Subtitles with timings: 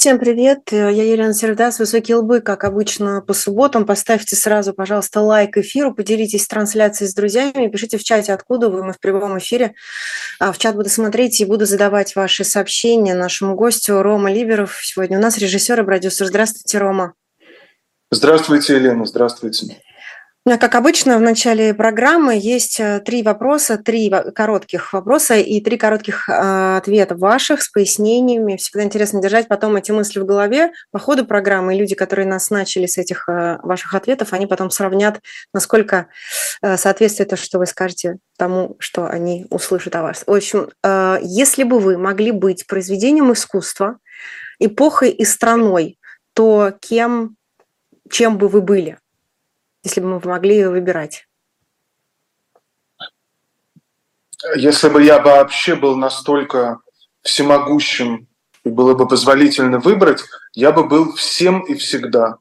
[0.00, 3.84] Всем привет, я Елена Сердас, Высокие лбы, как обычно, по субботам.
[3.84, 8.94] Поставьте сразу, пожалуйста, лайк эфиру, поделитесь трансляцией с друзьями, пишите в чате, откуда вы, мы
[8.94, 9.74] в прямом эфире.
[10.38, 14.80] А, в чат буду смотреть и буду задавать ваши сообщения нашему гостю Рома Либеров.
[14.82, 16.24] Сегодня у нас режиссер и продюсер.
[16.24, 17.12] Здравствуйте, Рома.
[18.10, 19.82] Здравствуйте, Елена, здравствуйте.
[20.46, 25.76] Ну, как обычно, в начале программы есть э, три вопроса, три коротких вопроса и три
[25.76, 28.56] коротких э, ответа ваших с пояснениями.
[28.56, 31.74] Всегда интересно держать потом эти мысли в голове по ходу программы.
[31.74, 35.20] Люди, которые нас начали с этих э, ваших ответов, они потом сравнят,
[35.52, 36.06] насколько
[36.62, 40.24] соответствует то, что вы скажете тому, что они услышат о вас.
[40.26, 40.70] В общем,
[41.22, 43.98] если бы вы могли быть произведением искусства,
[44.58, 45.98] эпохой и страной,
[46.34, 47.36] то кем,
[48.10, 48.98] чем бы вы были?
[49.82, 51.26] Если бы мы могли выбирать?
[54.56, 56.80] Если бы я вообще был настолько
[57.22, 58.26] всемогущим
[58.64, 60.22] и было бы позволительно выбрать,
[60.54, 62.38] я бы был всем и всегда.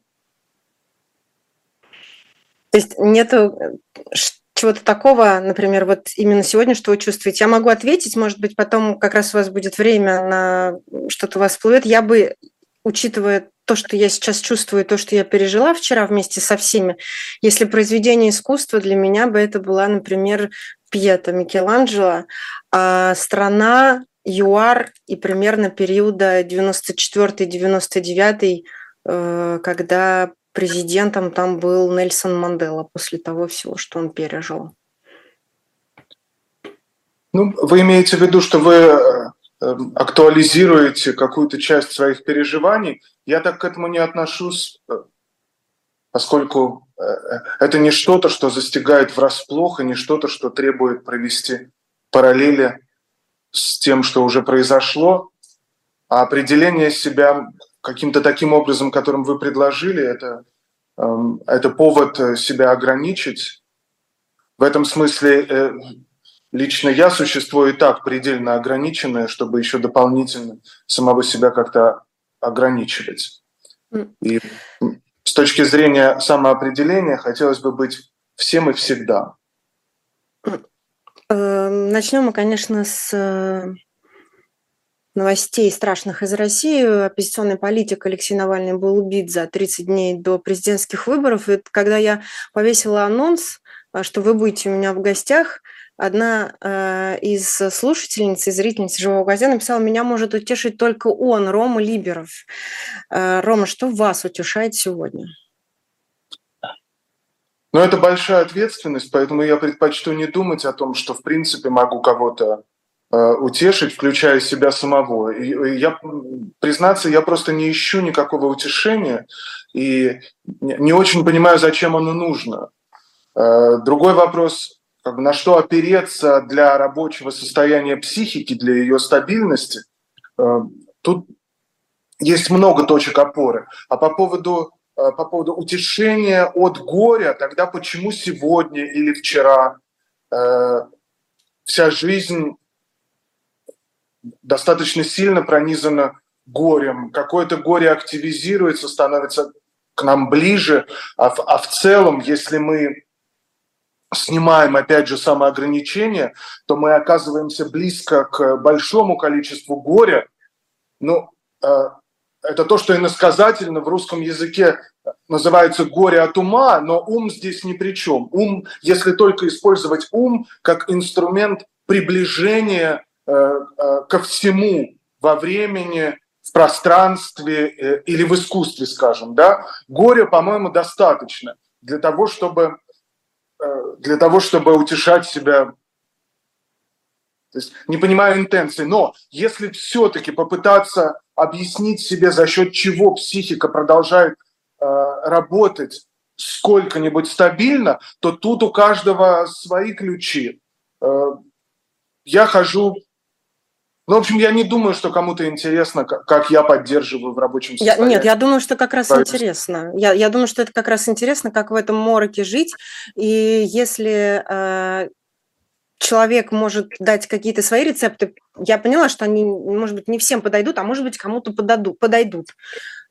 [2.71, 4.15] То есть нету э,
[4.53, 7.43] чего-то такого, например, вот именно сегодня, что вы чувствуете?
[7.43, 11.41] Я могу ответить, может быть, потом как раз у вас будет время на что-то у
[11.41, 11.85] вас всплывет.
[11.85, 12.35] Я бы,
[12.83, 16.97] учитывая то, что я сейчас чувствую, то, что я пережила вчера вместе со всеми,
[17.43, 20.49] если произведение искусства для меня бы это была, например,
[20.89, 22.23] Пьета Микеланджело,
[22.71, 28.63] а страна ЮАР и примерно периода 94-99,
[29.05, 34.71] э, когда президентом там был Нельсон Мандела после того всего, что он пережил.
[37.33, 39.29] Ну, вы имеете в виду, что вы э,
[39.59, 43.01] актуализируете какую-то часть своих переживаний.
[43.25, 45.03] Я так к этому не отношусь, э,
[46.11, 51.69] поскольку э, э, это не что-то, что застигает врасплох, и не что-то, что требует провести
[52.09, 52.79] параллели
[53.51, 55.29] с тем, что уже произошло.
[56.07, 57.49] А определение себя
[57.81, 60.43] каким-то таким образом, которым вы предложили, это,
[60.97, 63.61] эм, это повод себя ограничить.
[64.57, 66.05] В этом смысле
[66.51, 72.03] лично я существо и так предельно ограниченное, чтобы еще дополнительно самого себя как-то
[72.39, 73.41] ограничивать.
[74.21, 74.39] И
[75.23, 79.35] с точки зрения самоопределения хотелось бы быть всем и всегда.
[81.29, 83.73] Эм, Начнем мы, конечно, с э,
[85.15, 87.05] новостей страшных из России.
[87.05, 91.49] Оппозиционный политик Алексей Навальный был убит за 30 дней до президентских выборов.
[91.49, 92.23] И когда я
[92.53, 93.59] повесила анонс,
[93.93, 95.61] э, что вы будете у меня в гостях–
[95.99, 101.81] Одна э, из слушательниц и зрительниц «Живого гвоздя» написала, меня может утешить только он, Рома
[101.81, 102.29] Либеров.
[103.09, 105.25] Э, Рома, что вас утешает сегодня?
[107.73, 112.01] Ну, это большая ответственность, поэтому я предпочту не думать о том, что, в принципе, могу
[112.01, 112.63] кого-то
[113.11, 115.31] э, утешить, включая себя самого.
[115.31, 115.99] И я,
[116.59, 119.27] признаться, я просто не ищу никакого утешения
[119.73, 120.21] и
[120.61, 122.69] не очень понимаю, зачем оно нужно.
[123.35, 129.81] Э, другой вопрос как бы на что опереться для рабочего состояния психики, для ее стабильности,
[130.37, 130.59] э,
[131.01, 131.27] тут
[132.19, 133.67] есть много точек опоры.
[133.87, 139.77] А по поводу, э, по поводу утешения от горя, тогда почему сегодня или вчера
[140.31, 140.81] э,
[141.63, 142.55] вся жизнь
[144.43, 147.11] достаточно сильно пронизана горем.
[147.11, 149.53] Какое-то горе активизируется, становится
[149.95, 153.03] к нам ближе, а в, а в целом, если мы
[154.13, 156.33] снимаем, опять же, самоограничения,
[156.65, 160.27] то мы оказываемся близко к большому количеству горя.
[160.99, 161.29] Ну,
[161.61, 161.89] э,
[162.41, 164.79] это то, что иносказательно в русском языке
[165.27, 168.29] называется горе от ума, но ум здесь ни при чем.
[168.31, 176.51] Ум, если только использовать ум как инструмент приближения э, э, ко всему во времени, в
[176.51, 182.88] пространстве э, или в искусстве, скажем, да, горя, по-моему, достаточно для того, чтобы Э,
[183.99, 185.73] для того, чтобы утешать себя.
[187.51, 193.67] То есть не понимаю интенции, но если все-таки попытаться объяснить себе, за счет чего психика
[193.67, 194.35] продолжает
[194.79, 194.85] э,
[195.25, 200.61] работать сколько-нибудь стабильно, то тут у каждого свои ключи.
[201.01, 201.31] Э,
[202.23, 202.95] я хожу
[204.09, 208.01] ну, в общем, я не думаю, что кому-то интересно, как я поддерживаю в рабочем состоянии.
[208.01, 209.91] Я, нет, я думаю, что как раз интересно.
[209.95, 212.73] Я, я думаю, что это как раз интересно, как в этом мороке жить.
[213.15, 215.09] И если э,
[215.99, 220.79] человек может дать какие-то свои рецепты, я поняла, что они, может быть, не всем подойдут,
[220.79, 222.47] а может быть, кому-то подойдут.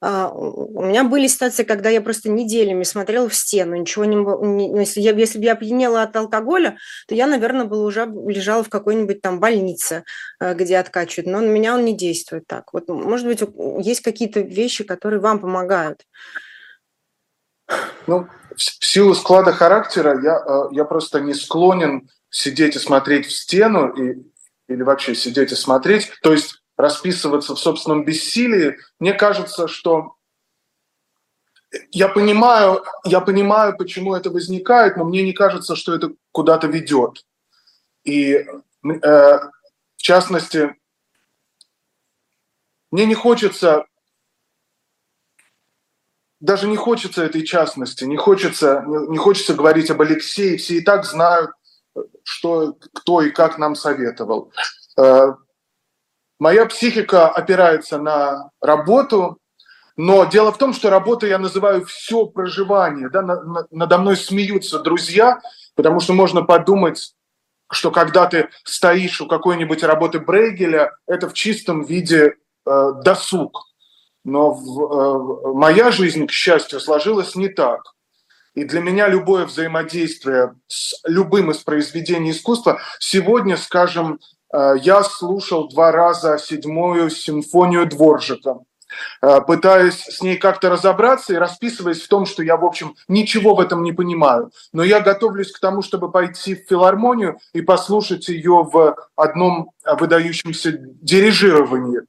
[0.00, 4.17] А, у меня были ситуации, когда я просто неделями смотрела в стену, ничего не...
[4.17, 6.79] не ну, если, я, если бы я опьянела от алкоголя,
[7.09, 10.05] то я, наверное, была уже лежала в какой-нибудь там больнице,
[10.41, 11.27] э, где откачивают.
[11.27, 12.73] Но на меня он не действует так.
[12.73, 13.43] Вот, может быть,
[13.85, 16.06] есть какие-то вещи, которые вам помогают?
[18.06, 23.33] Ну, в силу склада характера я, э, я просто не склонен сидеть и смотреть в
[23.33, 24.23] стену и,
[24.69, 26.12] или вообще сидеть и смотреть.
[26.23, 30.15] То есть расписываться в собственном бессилии, мне кажется, что
[31.91, 37.27] я понимаю, я понимаю, почему это возникает, но мне не кажется, что это куда-то ведет.
[38.05, 38.47] И э,
[38.83, 40.77] в частности,
[42.93, 43.85] мне не хочется,
[46.41, 51.05] даже не хочется этой частности, не хочется, не хочется говорить об Алексее, все и так
[51.05, 51.51] знают,
[52.23, 54.53] что, кто и как нам советовал.
[56.38, 59.38] Моя психика опирается на работу,
[59.96, 63.11] но дело в том, что работа я называю все проживание.
[63.11, 63.23] Да?
[63.70, 65.40] Надо мной смеются друзья,
[65.75, 67.14] потому что можно подумать,
[67.70, 72.37] что когда ты стоишь у какой-нибудь работы Брейгеля, это в чистом виде
[72.67, 73.64] э, досуг.
[74.25, 77.82] Но в, э, моя жизнь, к счастью, сложилась не так.
[78.55, 84.20] И для меня любое взаимодействие с любым из произведений искусства сегодня, скажем,
[84.53, 88.61] я слушал два раза седьмую симфонию Дворжика,
[89.23, 93.55] э, пытаясь с ней как-то разобраться и расписываясь в том, что я, в общем, ничего
[93.55, 94.50] в этом не понимаю.
[94.73, 100.73] Но я готовлюсь к тому, чтобы пойти в филармонию и послушать ее в одном выдающемся
[100.73, 102.00] дирижировании.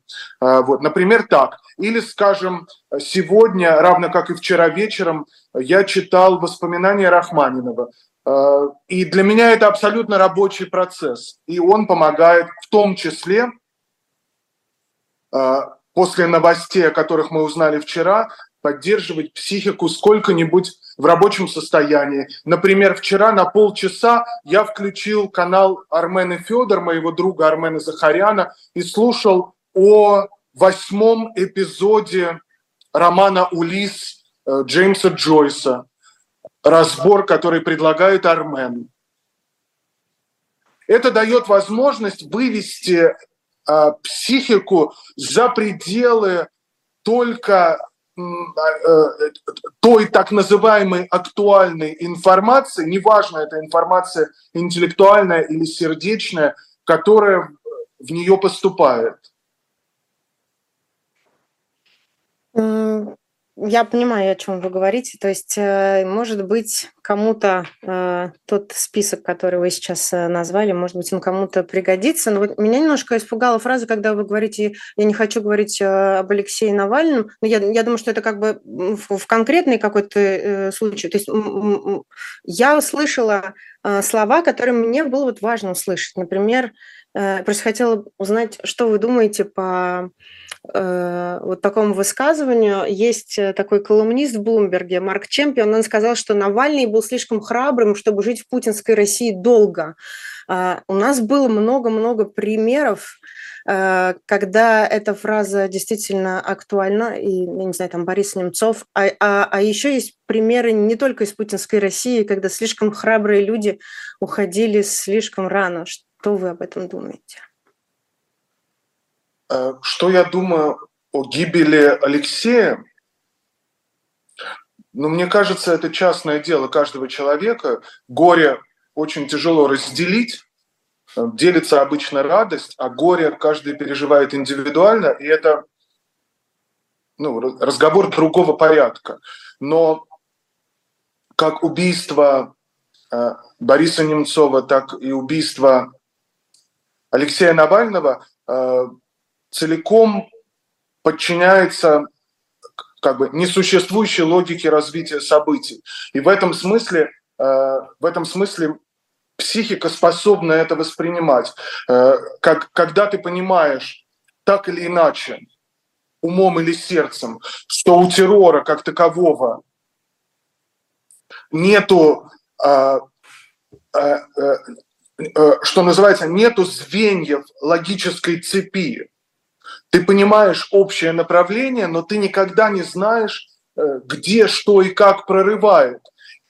[0.42, 1.58] Э, вот, например, так.
[1.78, 2.68] Или, скажем,
[3.00, 7.90] сегодня, равно как и вчера вечером, я читал воспоминания Рахманинова.
[8.30, 11.40] Э, и для меня это абсолютно рабочий процесс.
[11.48, 13.50] И он помогает в том числе
[15.34, 15.56] э,
[15.94, 18.30] после новостей, о которых мы узнали вчера,
[18.62, 22.28] поддерживать психику сколько-нибудь в рабочем состоянии.
[22.44, 29.56] Например, вчера на полчаса я включил канал Армена Федор, моего друга Армена Захаряна, и слушал
[29.74, 32.42] о восьмом эпизоде
[32.94, 35.86] романа «Улис» э, Джеймса Джойса
[36.64, 38.90] разбор, который предлагает Армен.
[40.88, 43.16] Это дает возможность вывести
[43.68, 46.48] э, психику за пределы
[47.04, 47.80] только
[48.18, 48.22] э,
[49.80, 56.56] той так называемой актуальной информации, неважно, это информация интеллектуальная или сердечная,
[56.86, 57.50] которая
[58.00, 59.18] в нее поступает.
[63.62, 65.18] Я понимаю, о чем вы говорите.
[65.20, 70.96] То есть, э, может быть, кому-то э, тот список, который вы сейчас э, назвали, может
[70.96, 72.32] быть, он кому-то пригодится.
[72.32, 76.74] Но вот меня немножко испугала фраза, когда вы говорите, я не хочу говорить об Алексее
[76.74, 77.32] Навальном.
[77.42, 81.10] Но я, я думаю, что это как бы в, в конкретный какой-то случай.
[81.10, 81.30] То есть
[82.46, 83.56] я услышала
[84.02, 86.16] слова, которые мне было вот важно услышать.
[86.16, 86.72] Например,
[87.14, 90.12] просто хотела узнать, что вы думаете по
[90.74, 92.84] Э, вот такому высказыванию.
[92.88, 97.96] Есть э, такой колумнист в Блумберге, Марк Чемпион, он сказал, что Навальный был слишком храбрым,
[97.96, 99.96] чтобы жить в путинской России долго.
[100.48, 103.20] У нас было много-много примеров,
[103.68, 109.48] э, когда эта фраза действительно актуальна, и, я не знаю, там Борис Немцов, а, а,
[109.50, 113.80] а еще есть примеры не только из путинской России, когда слишком храбрые люди
[114.20, 115.86] уходили слишком рано.
[116.20, 117.40] Что вы об этом думаете?
[119.50, 122.84] Э, что я думаю о гибели Алексея?
[124.92, 127.82] Ну, мне кажется, это частное дело каждого человека.
[128.10, 128.60] Горе
[128.96, 130.44] очень тяжело разделить.
[131.16, 135.64] Э, делится обычно радость, а горе каждый переживает индивидуально, и это
[137.18, 139.20] ну, разговор другого порядка.
[139.62, 140.06] Но
[141.38, 142.56] как убийство
[143.10, 145.94] э, Бориса Немцова, так и убийство
[147.12, 148.26] Алексея Навального
[149.52, 150.30] целиком
[151.04, 152.06] подчиняется
[153.02, 155.84] как бы несуществующей логике развития событий.
[156.14, 157.44] И в этом смысле, э,
[158.00, 158.78] в этом смысле
[159.38, 161.54] психика способна это воспринимать.
[161.88, 164.06] Э, как, когда ты понимаешь
[164.44, 165.40] так или иначе,
[166.22, 169.64] умом или сердцем, что у террора как такового
[171.52, 172.30] нету,
[172.64, 173.00] э,
[175.64, 179.10] что называется, нету звеньев логической цепи,
[179.90, 186.02] ты понимаешь общее направление, но ты никогда не знаешь, э, где, что и как прорывает.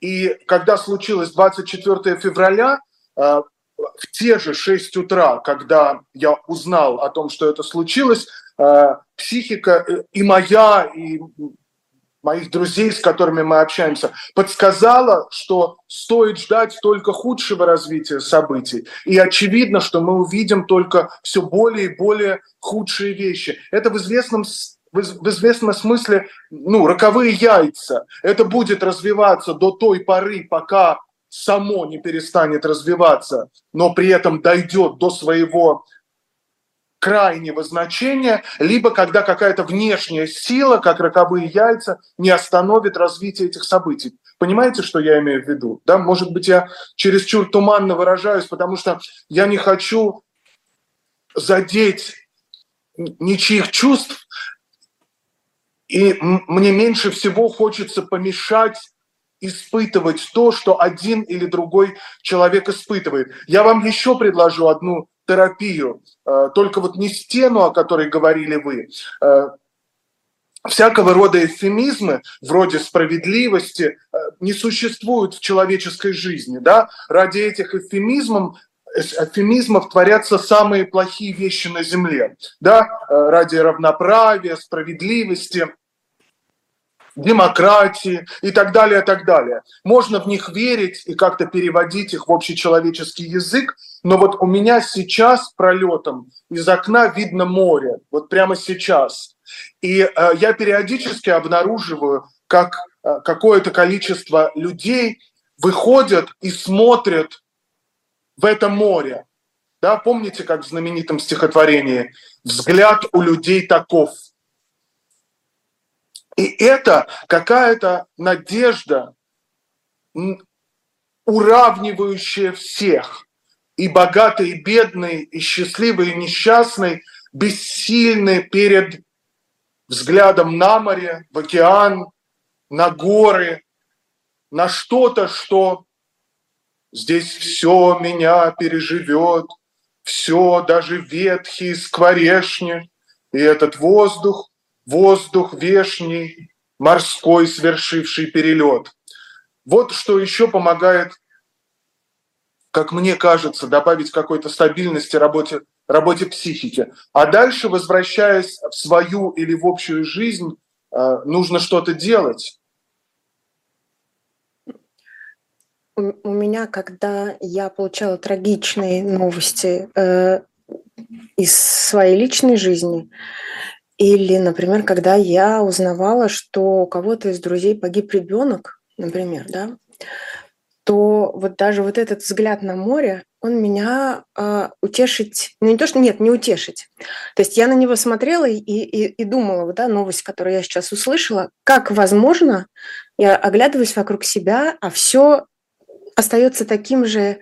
[0.01, 2.79] И когда случилось 24 февраля,
[3.15, 8.27] э, в те же 6 утра, когда я узнал о том, что это случилось,
[9.15, 11.17] психика и моя, и
[12.29, 18.87] моих друзей, с которыми мы общаемся, подсказала, что стоит ждать только худшего развития событий.
[19.05, 23.57] И очевидно, что мы увидим только все более и более худшие вещи.
[23.71, 24.43] Это в известном
[24.91, 28.05] в известном смысле, ну, роковые яйца.
[28.23, 30.97] Это будет развиваться до той поры, пока
[31.29, 35.85] само не перестанет развиваться, но при этом дойдет до своего
[36.99, 44.17] крайнего значения, либо когда какая-то внешняя сила, как роковые яйца, не остановит развитие этих событий.
[44.37, 45.81] Понимаете, что я имею в виду?
[45.85, 50.23] Да, может быть, я чересчур туманно выражаюсь, потому что я не хочу
[51.35, 52.15] задеть
[52.97, 54.27] ничьих чувств,
[55.87, 58.77] и мне меньше всего хочется помешать
[59.41, 63.31] испытывать то, что один или другой человек испытывает.
[63.47, 68.89] Я вам еще предложу одну терапию, э, только вот не стену, о которой говорили вы,
[69.21, 69.47] э,
[70.67, 76.57] всякого рода эвфемизмы, вроде справедливости, э, не существуют в человеческой жизни.
[76.57, 76.89] Да?
[77.09, 78.57] Ради этих эвфемизмов,
[78.95, 82.35] эвфемизмов творятся самые плохие вещи на Земле.
[82.59, 82.87] Да?
[83.09, 85.67] Ради равноправия, справедливости–
[87.21, 89.61] демократии и так далее, и так далее.
[89.83, 94.81] Можно в них верить и как-то переводить их в общечеловеческий язык, но вот у меня
[94.81, 99.35] сейчас пролетом из окна видно море, вот прямо сейчас.
[99.81, 105.19] И э, я периодически обнаруживаю, как э, какое-то количество людей
[105.61, 107.41] выходят и смотрят
[108.37, 109.25] в это море.
[109.81, 112.11] Да, помните, как в знаменитом стихотворении
[112.43, 114.11] «Взгляд у людей таков»,
[116.39, 119.13] и это какая-то надежда,
[121.25, 123.27] уравнивающая всех,
[123.75, 127.03] и богатый, и бедный, и счастливый, и несчастный,
[127.33, 129.03] бессильны перед
[129.89, 132.05] взглядом на море, в океан,
[132.69, 133.65] на горы,
[134.49, 135.83] на что-то, что
[136.93, 139.47] здесь все меня переживет,
[140.03, 142.89] все, даже ветхие скворешни,
[143.33, 144.48] и этот воздух
[144.89, 148.91] воздух вешний, морской свершивший перелет.
[149.65, 151.13] Вот что еще помогает,
[152.71, 156.91] как мне кажется, добавить какой-то стабильности работе, работе психики.
[157.13, 160.55] А дальше, возвращаясь в свою или в общую жизнь,
[160.91, 162.59] э, нужно что-то делать.
[165.95, 170.41] У меня, когда я получала трагичные новости э,
[171.35, 173.09] из своей личной жизни,
[173.99, 179.77] или, например, когда я узнавала, что у кого-то из друзей погиб ребенок, например, да,
[180.85, 185.85] то вот даже вот этот взгляд на море, он меня э, утешить, ну не то,
[185.85, 186.87] что нет, не утешить.
[187.35, 190.63] То есть я на него смотрела и, и, и думала, вот, да, новость, которую я
[190.63, 192.67] сейчас услышала, как возможно,
[193.17, 195.45] я оглядываюсь вокруг себя, а все
[196.15, 197.39] остается таким же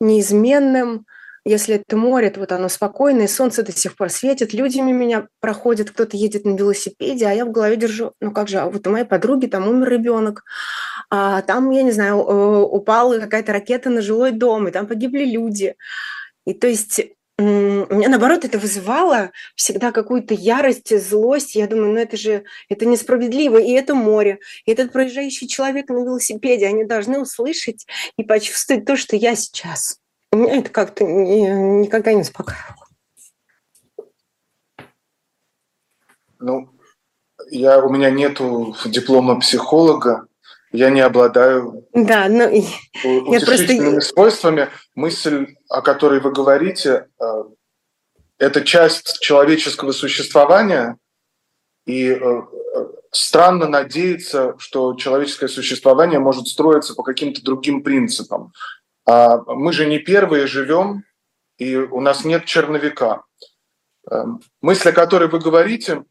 [0.00, 1.06] неизменным,
[1.50, 5.90] если это море, то вот оно спокойное, солнце до сих пор светит, люди меня проходят,
[5.90, 8.90] кто-то едет на велосипеде, а я в голове держу, ну как же, а вот у
[8.90, 10.44] моей подруги там умер ребенок,
[11.10, 15.74] а там, я не знаю, упала какая-то ракета на жилой дом, и там погибли люди.
[16.46, 17.00] И то есть
[17.40, 21.54] меня, наоборот, это вызывало всегда какую-то ярость, злость.
[21.54, 26.04] Я думаю, ну это же, это несправедливо, и это море, и этот проезжающий человек на
[26.04, 30.00] велосипеде, они должны услышать и почувствовать то, что я сейчас.
[30.32, 31.50] Меня это как-то не,
[31.82, 32.86] никогда не успокаивало.
[36.38, 36.70] Ну,
[37.50, 40.26] я, у меня нету диплома психолога,
[40.72, 44.14] я не обладаю да, но ну, утешительными просто...
[44.14, 44.68] свойствами.
[44.94, 47.44] Мысль, о которой вы говорите, э,
[48.38, 50.96] это часть человеческого существования,
[51.86, 52.42] и э,
[53.10, 58.52] странно надеяться, что человеческое существование может строиться по каким-то другим принципам.
[59.10, 61.02] А мы же не первые живем,
[61.58, 63.24] и у нас нет черновика.
[64.08, 66.04] Эм, мысль, о которой вы говорите,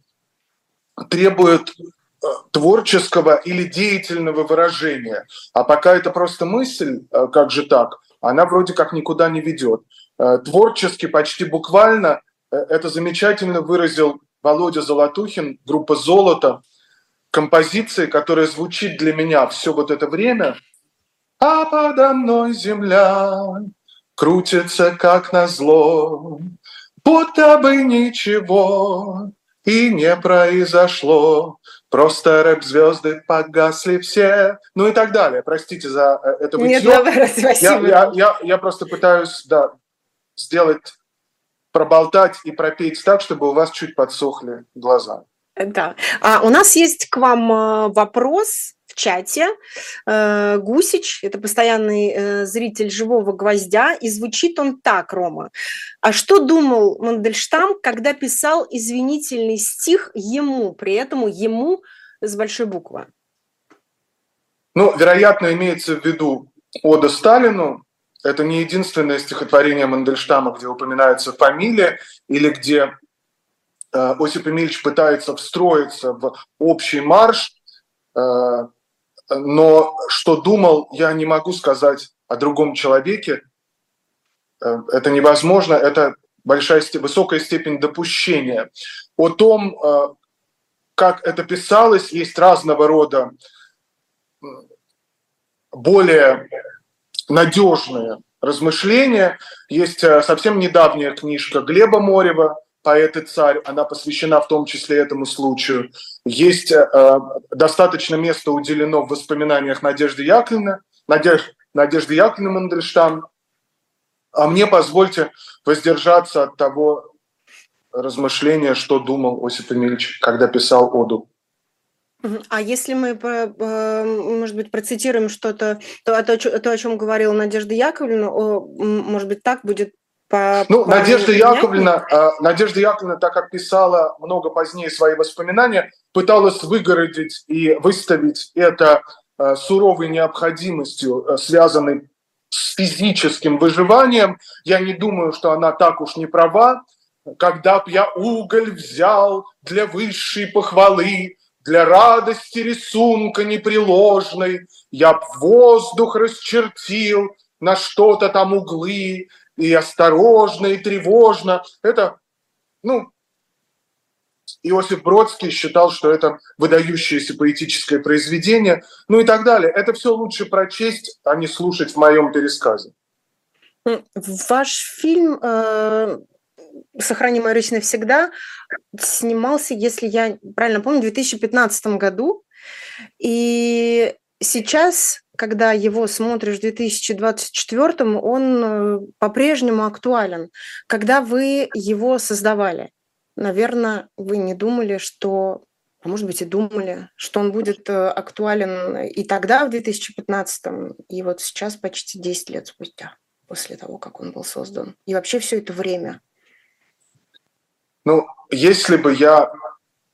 [1.10, 5.26] требует э, творческого или деятельного выражения.
[5.54, 9.80] А пока это просто мысль, э, как же так, она вроде как никуда не ведет.
[10.18, 12.20] Э, творчески, почти буквально,
[12.52, 16.64] это замечательно выразил Володя Золотухин, группа «Золото»,
[17.32, 20.58] композиции, которая звучит для меня все вот это время–
[21.40, 23.40] а подо мной земля
[24.16, 26.40] крутится, как назло,
[27.04, 29.32] будто бы ничего
[29.64, 31.58] и не произошло.
[31.90, 35.42] Просто рэп-звезды погасли все, ну и так далее.
[35.42, 36.58] Простите за э, это.
[36.60, 37.88] Нет, давай, спасибо.
[37.88, 39.72] Я, я, я, я просто пытаюсь да,
[40.36, 40.94] сделать
[41.72, 45.24] проболтать и пропеть так, чтобы у вас чуть подсохли глаза.
[45.56, 45.96] Да.
[46.22, 49.48] А у нас есть к вам э, вопрос чате.
[50.06, 55.52] Э, Гусич, это постоянный э, зритель «Живого гвоздя», и звучит он так, Рома.
[56.02, 61.82] А что думал Мандельштам, когда писал извинительный стих ему, при этом ему
[62.22, 63.08] с большой буквы?
[64.76, 66.52] Ну, вероятно, имеется в виду
[66.84, 67.84] Ода Сталину.
[68.24, 72.98] Это не единственное стихотворение Мандельштама, где упоминается фамилия или где
[73.94, 77.56] э, Осип Эмильевич пытается встроиться в общий марш.
[79.30, 83.42] Э, но что думал, я не могу сказать о другом человеке.
[84.64, 88.70] Э, это невозможно, это большая, высокая степень допущения.
[89.18, 90.18] О том,
[90.96, 93.32] как это писалось, есть разного рода
[95.72, 96.50] более
[97.28, 99.38] надежные размышления.
[99.68, 104.98] Есть э, совсем недавняя книжка Глеба Морева «Поэт и царь», она посвящена в том числе
[104.98, 105.92] этому случаю.
[106.26, 106.88] Есть э,
[107.52, 113.28] достаточно места уделено в воспоминаниях Надежды Яковлевны, Надежды, Надежды Яковлевны Мандельштам.
[114.32, 115.32] А мне позвольте
[115.66, 117.16] воздержаться от того
[117.92, 121.30] размышления, что думал Осип Эмильевич, когда писал оду.
[122.50, 123.18] А если мы,
[124.40, 129.62] может быть, процитируем что-то, то, то, то, о чем говорила Надежда Яковлевна, может быть, так
[129.64, 129.94] будет
[130.30, 135.92] по, ну, по Надежда Яковлевна, а, Надежда Яковлевна, так как писала много позднее свои воспоминания,
[136.14, 139.02] пыталась выгородить и выставить это
[139.38, 142.10] а, суровой необходимостью, а, связанной
[142.50, 144.38] с физическим выживанием.
[144.64, 146.84] Я не думаю, что она так уж не права.
[147.38, 156.16] Когда б я уголь взял для высшей похвалы, для радости рисунка непреложной я б воздух
[156.16, 159.28] расчертил на что-то там углы,
[159.60, 161.64] и осторожно, и тревожно.
[161.84, 162.20] Это,
[162.82, 163.12] ну,
[164.64, 169.72] Иосиф Бродский считал, что это выдающееся поэтическое произведение, ну и так далее.
[169.72, 172.94] Это все лучше прочесть, а не слушать в моем пересказе.
[174.16, 176.20] Ваш фильм э,
[177.00, 178.32] «Сохрани мою речь навсегда»
[179.00, 182.44] снимался, если я правильно помню, в 2015 году.
[183.18, 190.50] И сейчас, когда его смотришь в 2024, он э, по-прежнему актуален.
[190.86, 192.92] Когда вы его создавали,
[193.38, 195.64] наверное, вы не думали, что
[196.02, 200.66] а может быть, и думали, что он будет э, актуален и тогда, в 2015,
[201.08, 203.16] и вот сейчас, почти 10 лет спустя,
[203.48, 204.98] после того, как он был создан.
[205.06, 206.20] И вообще все это время.
[208.04, 209.54] Ну, если бы я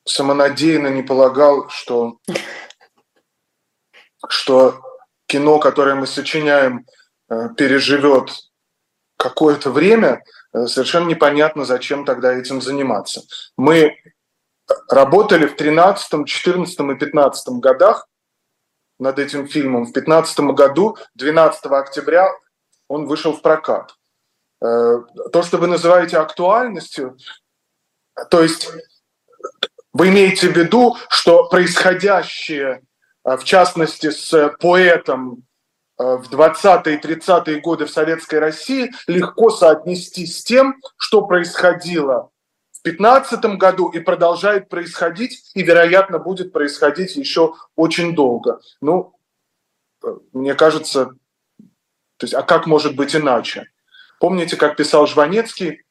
[0.06, 2.20] самонадеянно не полагал, что,
[4.30, 4.80] что
[5.28, 6.86] кино, которое мы сочиняем,
[7.30, 8.32] э, переживет
[9.18, 13.22] какое-то время, э, совершенно непонятно, зачем тогда этим заниматься.
[13.58, 13.98] Мы
[14.90, 18.08] работали в 13, 14 и 15 годах
[19.00, 19.86] над этим фильмом.
[19.86, 22.30] В 15 году, 12 октября,
[22.88, 23.96] он вышел в прокат.
[24.62, 25.00] Э,
[25.32, 27.18] то, что вы называете актуальностью,
[28.30, 28.72] то есть
[29.94, 32.82] вы имеете в виду, что происходящее,
[33.26, 35.44] в частности, с поэтом
[35.98, 42.30] э, в 20-е и 30-е годы в Советской России легко соотнести с тем, что происходило
[42.72, 48.60] в 15 году и продолжает происходить, и, вероятно, будет происходить еще очень долго.
[48.80, 49.16] Ну,
[50.04, 51.06] э, мне кажется,
[52.18, 53.66] то есть, а как может быть иначе?
[54.20, 55.84] Помните, как писал Жванецкий,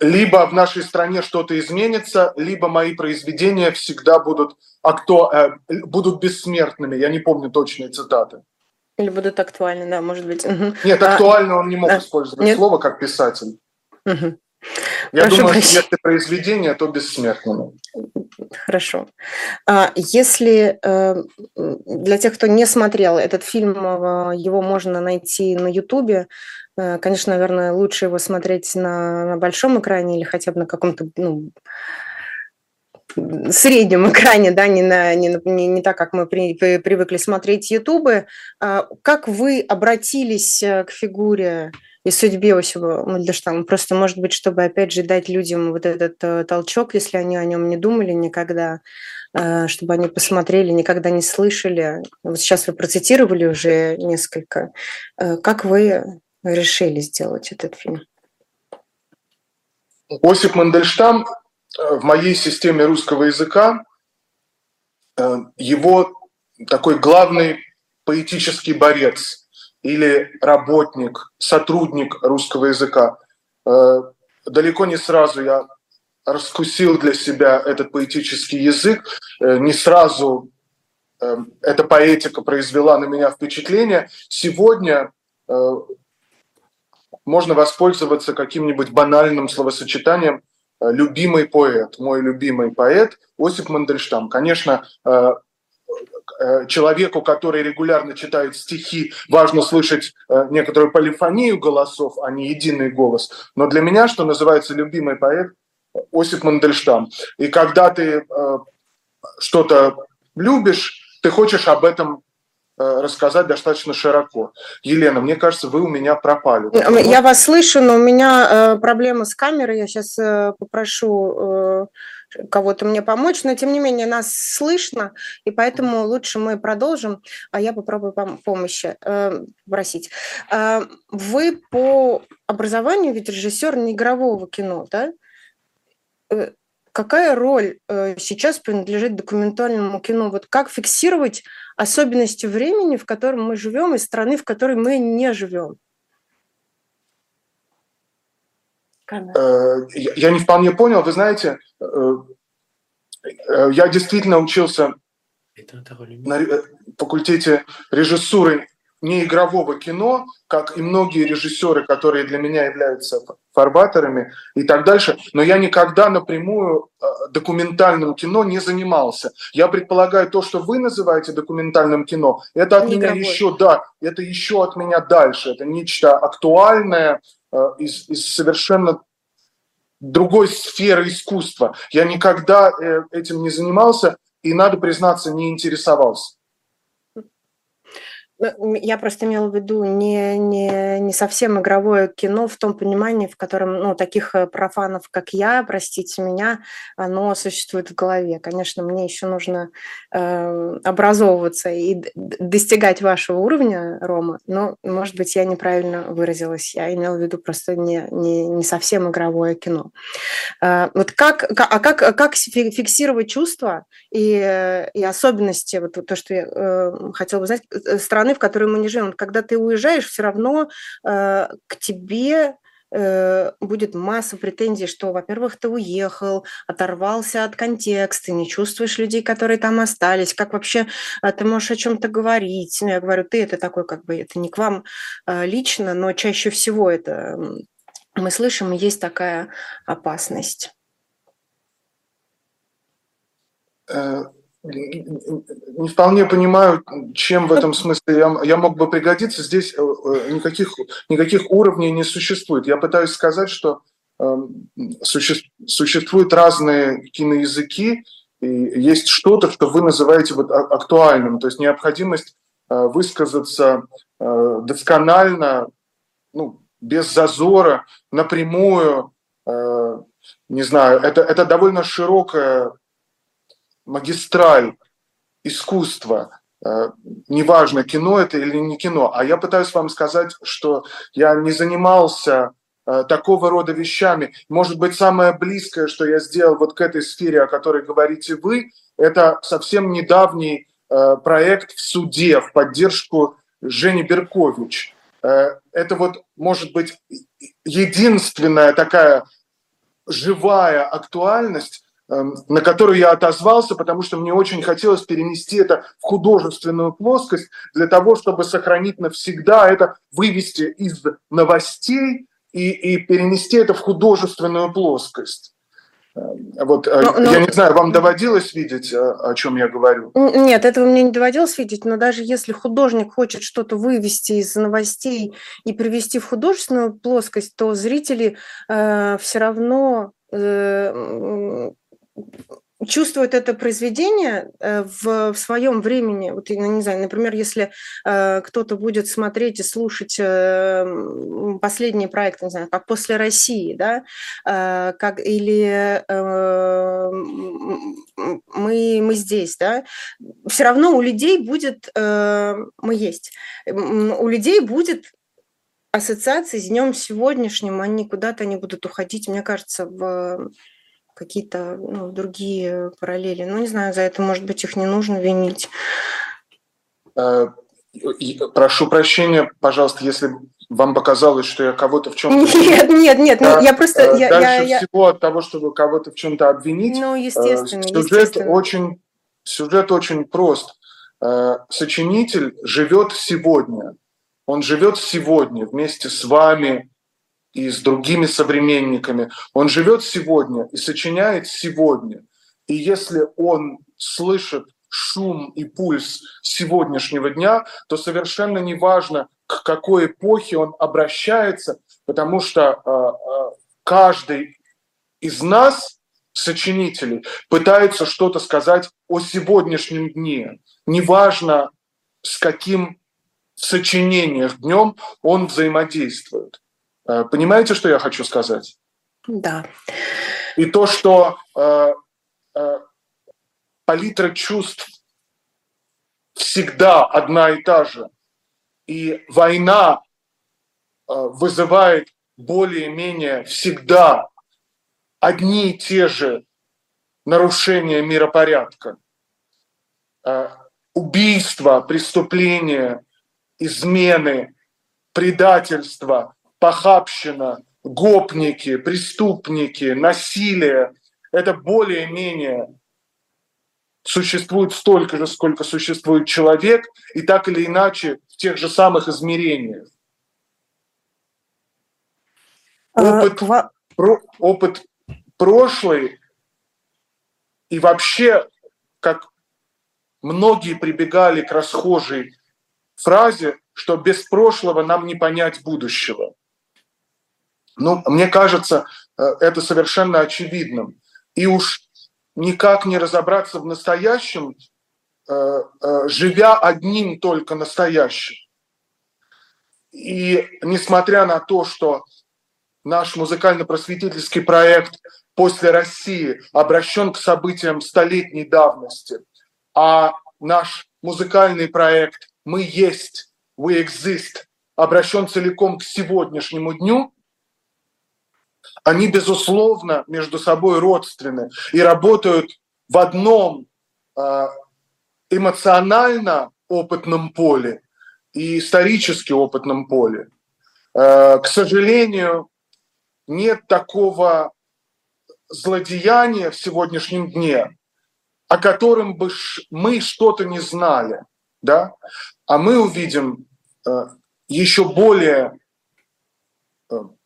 [0.00, 5.30] либо в нашей стране что-то изменится, либо мои произведения всегда будут, акту...
[5.32, 6.96] э, будут бессмертными.
[6.96, 8.42] Я не помню точные цитаты.
[8.96, 10.44] Или будут актуальны, да, может быть.
[10.84, 12.56] Нет, а, актуально он не мог а, использовать нет?
[12.56, 13.58] слово как писатель.
[14.04, 14.38] Угу.
[15.12, 15.82] Я Прошу думаю, прощения.
[15.82, 17.70] если произведение, то бессмертное.
[18.66, 19.08] Хорошо.
[19.66, 21.22] А если э,
[21.56, 26.26] для тех, кто не смотрел этот фильм, э, его можно найти на Ютубе.
[26.78, 31.08] Э, конечно, наверное, лучше его смотреть на, на большом экране или хотя бы на каком-то
[31.16, 31.50] ну,
[33.50, 37.70] среднем экране, да, не, на, не, не, не так, как мы при, при, привыкли смотреть
[37.70, 38.26] Ютубы.
[38.60, 41.72] А как вы обратились э, к фигуре
[42.04, 43.64] и судьбе Осипа Мандельштама?
[43.64, 47.44] Просто, может быть, чтобы, опять же, дать людям вот этот э, толчок, если они о
[47.44, 48.80] нем не думали никогда,
[49.66, 51.98] чтобы они посмотрели, никогда не слышали.
[52.22, 54.72] Вот сейчас вы процитировали уже несколько.
[55.16, 58.02] Как вы решили сделать этот фильм?
[60.22, 63.84] Осип Мандельштам э, в моей системе русского языка
[65.18, 66.14] э, его
[66.66, 67.58] такой главный
[68.04, 69.44] поэтический борец.
[69.82, 73.16] или работник, сотрудник русского языка.
[73.66, 74.02] Э,
[74.44, 75.68] далеко не сразу я
[76.26, 79.02] раскусил для себя этот поэтический язык,
[79.40, 80.50] не сразу
[81.62, 84.10] эта поэтика произвела на меня впечатление.
[84.28, 85.10] Сегодня
[87.28, 90.42] можно воспользоваться каким-нибудь банальным словосочетанием
[90.80, 91.98] «любимый поэт».
[91.98, 94.28] Мой любимый поэт Осип Мандельштам.
[94.28, 94.84] Конечно,
[96.40, 102.90] Э, человеку, который регулярно читает стихи, важно слышать э, некоторую полифонию голосов, а не единый
[102.90, 103.50] голос.
[103.56, 105.48] Но для меня, что называется, любимый поэт
[106.12, 107.08] Осип Мандельштам.
[107.38, 108.58] И когда ты э,
[109.40, 109.96] что-то
[110.36, 112.22] любишь, ты хочешь об этом
[112.78, 114.52] рассказать достаточно широко.
[114.82, 116.68] Елена, мне кажется, вы у меня пропали.
[117.08, 119.78] Я вас слышу, но у меня проблема с камерой.
[119.78, 120.16] Я сейчас
[120.58, 121.88] попрошу
[122.50, 125.12] кого-то мне помочь, но тем не менее нас слышно,
[125.44, 130.10] и поэтому лучше мы продолжим, а я попробую пом- помощи э, просить.
[130.50, 135.12] Э, вы по образованию ведь режиссер не игрового кино, да?
[136.98, 140.30] Какая роль э, сейчас принадлежит документальному кино?
[140.30, 141.44] Вот как фиксировать
[141.76, 145.76] особенности времени, в котором мы живем, и страны, в которой мы не живем?
[149.12, 151.04] Э, я не вполне понял.
[151.04, 152.16] Вы знаете, э,
[153.70, 154.94] я действительно учился
[155.72, 156.40] на
[156.98, 158.66] факультете режиссуры
[159.02, 163.20] не игрового кино, как и многие режиссеры, которые для меня являются
[163.58, 166.88] фарбаторами и так дальше, но я никогда напрямую
[167.30, 169.30] документальным кино не занимался.
[169.52, 174.22] Я предполагаю, то, что вы называете документальным кино, это от не меня еще, да, это
[174.22, 179.00] еще от меня дальше, это нечто актуальное, Э, из, из совершенно
[180.00, 181.74] другой сферы искусства.
[181.90, 186.36] Я никогда э, этим не занимался и, надо признаться, не интересовался.
[188.38, 193.26] Ну, я просто имела в виду не, не, не совсем игровое кино в том понимании,
[193.26, 196.60] в котором ну, таких э, профанов, как я, простите меня,
[196.96, 198.38] оно существует в голове.
[198.38, 199.70] Конечно, мне еще нужно
[200.14, 206.74] э, образовываться и достигать вашего уровня, Рома, но, может быть, я неправильно выразилась.
[206.74, 209.90] Я имела в виду просто не, не, не совсем игровое кино.
[210.62, 216.46] Э, вот как, а как, как фиксировать чувства и, и особенности, вот то, что я
[216.46, 219.12] э, хотела бы знать, э, страны страны, в которой мы не живем.
[219.12, 220.68] Когда ты уезжаешь, все равно
[221.04, 222.56] э, к тебе
[222.90, 229.58] э, будет масса претензий, что, во-первых, ты уехал, оторвался от контекста, не чувствуешь людей, которые
[229.58, 230.86] там остались, как вообще
[231.22, 232.78] э, ты можешь о чем-то говорить.
[232.82, 234.84] Ну, я говорю, ты это такой, как бы, это не к вам
[235.26, 237.36] лично, но чаще всего это
[238.14, 239.48] мы слышим, есть такая
[239.86, 240.74] опасность.
[244.64, 246.82] Не вполне понимаю,
[247.14, 249.42] чем в этом смысле я, я мог бы пригодиться.
[249.42, 250.74] Здесь э, э, никаких,
[251.08, 252.66] никаких уровней не существует.
[252.66, 253.82] Я пытаюсь сказать, что
[254.18, 254.36] э,
[255.02, 258.02] суще, существуют разные киноязыки,
[258.40, 262.36] и есть что-то, что вы называете вот актуальным, то есть необходимость
[262.68, 263.82] э, высказаться
[264.18, 265.68] э, досконально,
[266.32, 269.12] ну, без зазора, напрямую,
[269.46, 270.00] э,
[270.48, 272.72] не знаю, это, это довольно широкая
[273.88, 274.76] магистраль
[275.44, 276.90] искусства, э,
[277.28, 279.12] неважно, кино это или не кино.
[279.14, 282.52] А я пытаюсь вам сказать, что я не занимался
[282.86, 284.34] э, такого рода вещами.
[284.48, 288.70] Может быть, самое близкое, что я сделал вот к этой сфере, о которой говорите вы,
[288.96, 294.94] это совсем недавний э, проект в суде в поддержку Жени Беркович.
[295.20, 296.96] Это вот, может быть,
[297.64, 299.24] единственная такая
[300.06, 306.92] живая актуальность, на которую я отозвался, потому что мне очень хотелось перенести это в художественную
[306.92, 313.80] плоскость для того, чтобы сохранить навсегда это, вывести из новостей и, и перенести это в
[313.80, 315.54] художественную плоскость.
[316.16, 317.46] Эм, вот, э, но, я но...
[317.46, 320.10] не знаю, вам доводилось видеть, э, о чем я говорю?
[320.14, 325.34] Нет, этого мне не доводилось видеть, но даже если художник хочет что-то вывести из новостей
[325.64, 328.36] и привести в художественную плоскость, то зрители
[328.68, 331.70] э, все равно э,
[332.86, 336.30] чувствует это произведение э, в, в своем времени.
[336.30, 337.72] Вот, я не знаю, например, если
[338.04, 340.86] э, кто-то будет смотреть и слушать э,
[341.60, 344.04] последний проект, не знаю, как «После России», да,
[344.46, 347.10] э, как, или э,
[348.54, 349.84] мы, «Мы здесь», да,
[350.48, 353.32] все равно у людей будет э, «Мы есть»,
[353.66, 355.12] у людей будет
[355.90, 360.50] ассоциации с днем сегодняшним, они куда-то не будут уходить, мне кажется, в
[361.18, 363.42] какие-то ну, другие параллели.
[363.44, 365.68] Ну, не знаю, за это, может быть, их не нужно винить.
[367.16, 367.48] Э,
[368.54, 370.30] Прошу прощения, пожалуйста, если
[370.68, 372.58] вам показалось, что я кого-то в чем-то...
[372.58, 374.02] Нет, нет, нет, ну, я просто...
[374.02, 378.04] Э, я, дальше я, всего от того, чтобы кого-то в чем-то обвинить, ну, естественно, сюжет
[378.04, 378.50] естественно.
[378.50, 379.00] очень
[379.42, 380.78] сюжет очень прост.
[381.68, 383.96] Сочинитель живет сегодня.
[384.46, 386.90] Он живет сегодня вместе с вами
[387.52, 389.30] и с другими современниками.
[389.52, 392.22] Он живет сегодня и сочиняет сегодня.
[392.66, 400.06] И если он слышит шум и пульс сегодняшнего дня, то совершенно не важно, к какой
[400.06, 404.58] эпохе он обращается, потому что э, э, каждый
[405.20, 405.98] из нас,
[406.32, 410.60] сочинителей, пытается что-то сказать о сегодняшнем дне.
[410.86, 411.70] Неважно,
[412.22, 413.00] с каким
[413.56, 416.60] в сочинениях днем он взаимодействует.
[417.08, 418.78] Э, понимаете, что я хочу сказать?
[419.26, 419.66] Да.
[420.56, 421.92] И то, что э,
[422.54, 422.80] э,
[423.84, 424.88] палитра чувств
[426.34, 428.10] всегда одна и та же,
[428.86, 430.02] и война
[431.08, 434.28] э, вызывает более-менее всегда
[435.20, 436.44] одни и те же
[437.24, 438.98] нарушения миропорядка.
[440.24, 440.50] Э,
[440.94, 443.04] убийства, преступления,
[443.58, 444.54] измены,
[445.12, 450.92] предательство, похабщина, гопники, преступники, насилие–
[451.32, 452.78] это более-менее
[454.02, 459.88] существует столько же, сколько существует человек, и так или иначе в тех же самых измерениях.
[462.94, 463.40] А, Опыт,
[463.94, 464.86] про, опыт
[465.36, 466.18] прошлый
[467.68, 468.48] и вообще,
[469.00, 469.28] как
[470.22, 472.34] многие прибегали к расхожей
[472.96, 476.34] фразе, что без прошлого нам не понять будущего.
[477.78, 478.86] Ну, мне кажется,
[479.16, 481.00] э, это совершенно очевидным.
[481.34, 481.80] И уж
[482.34, 484.56] никак не разобраться в настоящем,
[485.28, 488.34] э, э, живя одним только настоящим.
[489.92, 492.04] И несмотря на то, что
[492.84, 494.98] наш музыкально-просветительский проект
[495.34, 499.20] «После России» обращен к событиям столетней давности,
[499.72, 507.14] а наш музыкальный проект «Мы есть», «We exist» обращен целиком к сегодняшнему дню–
[508.84, 512.50] они, безусловно, между собой родственны и работают
[512.88, 513.66] в одном
[514.16, 514.48] а,
[515.30, 517.82] эмоционально опытном поле
[518.32, 520.28] и исторически опытном поле.
[520.94, 522.48] А, к сожалению,
[523.26, 524.52] нет такого
[525.48, 527.76] злодеяния в сегодняшнем дне,
[528.48, 529.30] о котором бы
[529.70, 531.22] мы что-то не знали,
[531.62, 531.94] да?
[532.46, 533.46] а мы увидим
[533.86, 534.16] а,
[534.48, 535.58] еще более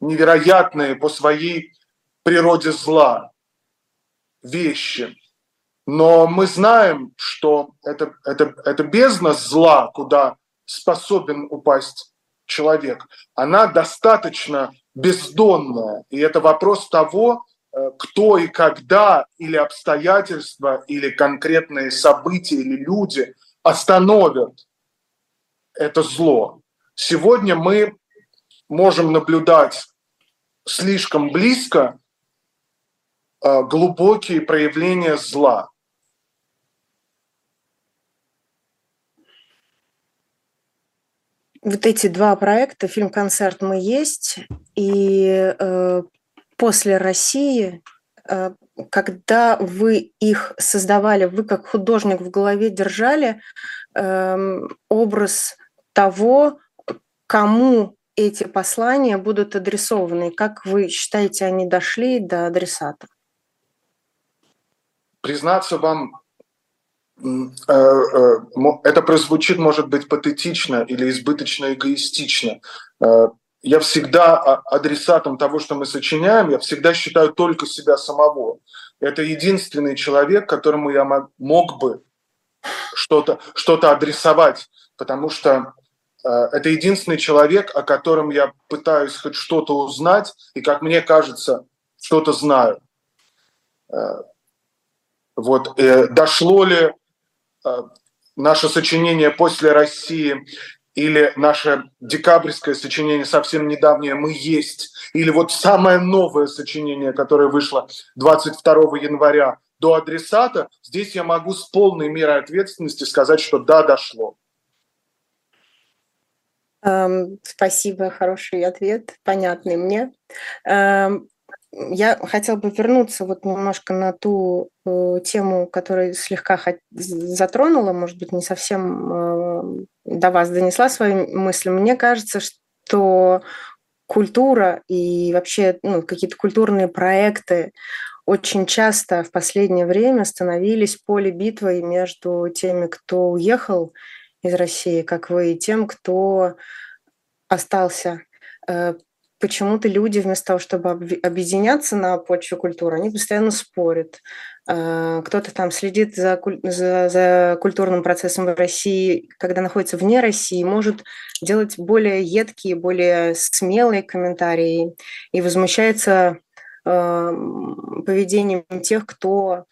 [0.00, 1.72] невероятные по своей
[2.22, 3.32] природе зла
[4.42, 5.16] вещи.
[5.86, 12.12] Но мы знаем, что это, это, это бездна зла, куда способен упасть
[12.46, 16.04] человек, она достаточно бездонная.
[16.10, 23.34] И это вопрос того, э, кто и когда, или обстоятельства, или конкретные события, или люди
[23.62, 24.66] остановят
[25.74, 26.60] это зло.
[26.94, 27.96] Сегодня мы
[28.72, 29.86] можем наблюдать
[30.66, 31.98] слишком близко
[33.40, 35.68] а, глубокие проявления зла.
[41.60, 44.40] Вот эти два проекта, фильм-концерт «Мы есть»
[44.74, 46.02] и э,
[46.56, 47.82] «После России»,
[48.28, 48.54] э,
[48.90, 53.40] когда вы их создавали, вы как художник в голове держали
[53.94, 55.56] э, образ
[55.92, 56.58] того,
[57.28, 60.30] кому эти послания будут адресованы?
[60.30, 63.06] Как вы считаете, они дошли до адресата?
[65.20, 66.20] Признаться вам,
[67.22, 67.24] э,
[67.68, 68.38] э,
[68.84, 72.60] это прозвучит, может быть, патетично или избыточно эгоистично.
[73.00, 73.28] Э,
[73.62, 78.58] я всегда адресатом того, что мы сочиняем, я всегда считаю только себя самого.
[78.98, 81.04] Это единственный человек, которому я
[81.38, 82.02] мог бы
[82.94, 85.74] что-то что адресовать, потому что
[86.28, 91.66] это единственный человек, о котором я пытаюсь хоть что-то узнать, и, как мне кажется,
[92.00, 92.80] что-то знаю.
[93.92, 94.22] Э,
[95.36, 96.92] вот, э, дошло ли
[98.36, 100.46] наше сочинение после России
[100.94, 107.88] или наше декабрьское сочинение совсем недавнее «Мы есть», или вот самое новое сочинение, которое вышло
[108.16, 114.36] 22 января до адресата, здесь я могу с полной мерой ответственности сказать, что да, дошло.
[116.84, 120.12] Эм, спасибо, хороший ответ, понятный мне.
[120.66, 121.28] Эм,
[121.72, 128.32] я хотела бы вернуться вот немножко на ту э, тему, которую слегка затронула, может быть,
[128.32, 131.70] не совсем до вас донесла свои мысли.
[131.70, 133.42] Мне кажется, что
[134.06, 137.72] культура и вообще ну, какие-то культурные проекты
[138.26, 143.94] очень часто в последнее время становились поле битвы между теми, кто уехал
[144.42, 146.56] из России, как вы, и тем, кто
[147.48, 148.22] остался.
[148.68, 148.94] Э,
[149.38, 150.90] почему-то люди вместо того, чтобы
[151.22, 154.20] объединяться на почве культуры, они постоянно спорят.
[154.68, 160.62] Э, кто-то там следит за, за, за культурным процессом в России, когда находится вне России,
[160.62, 161.02] может
[161.42, 164.94] делать более едкие, более смелые комментарии
[165.32, 166.38] и возмущается
[166.84, 167.32] э,
[168.06, 169.66] поведением тех, кто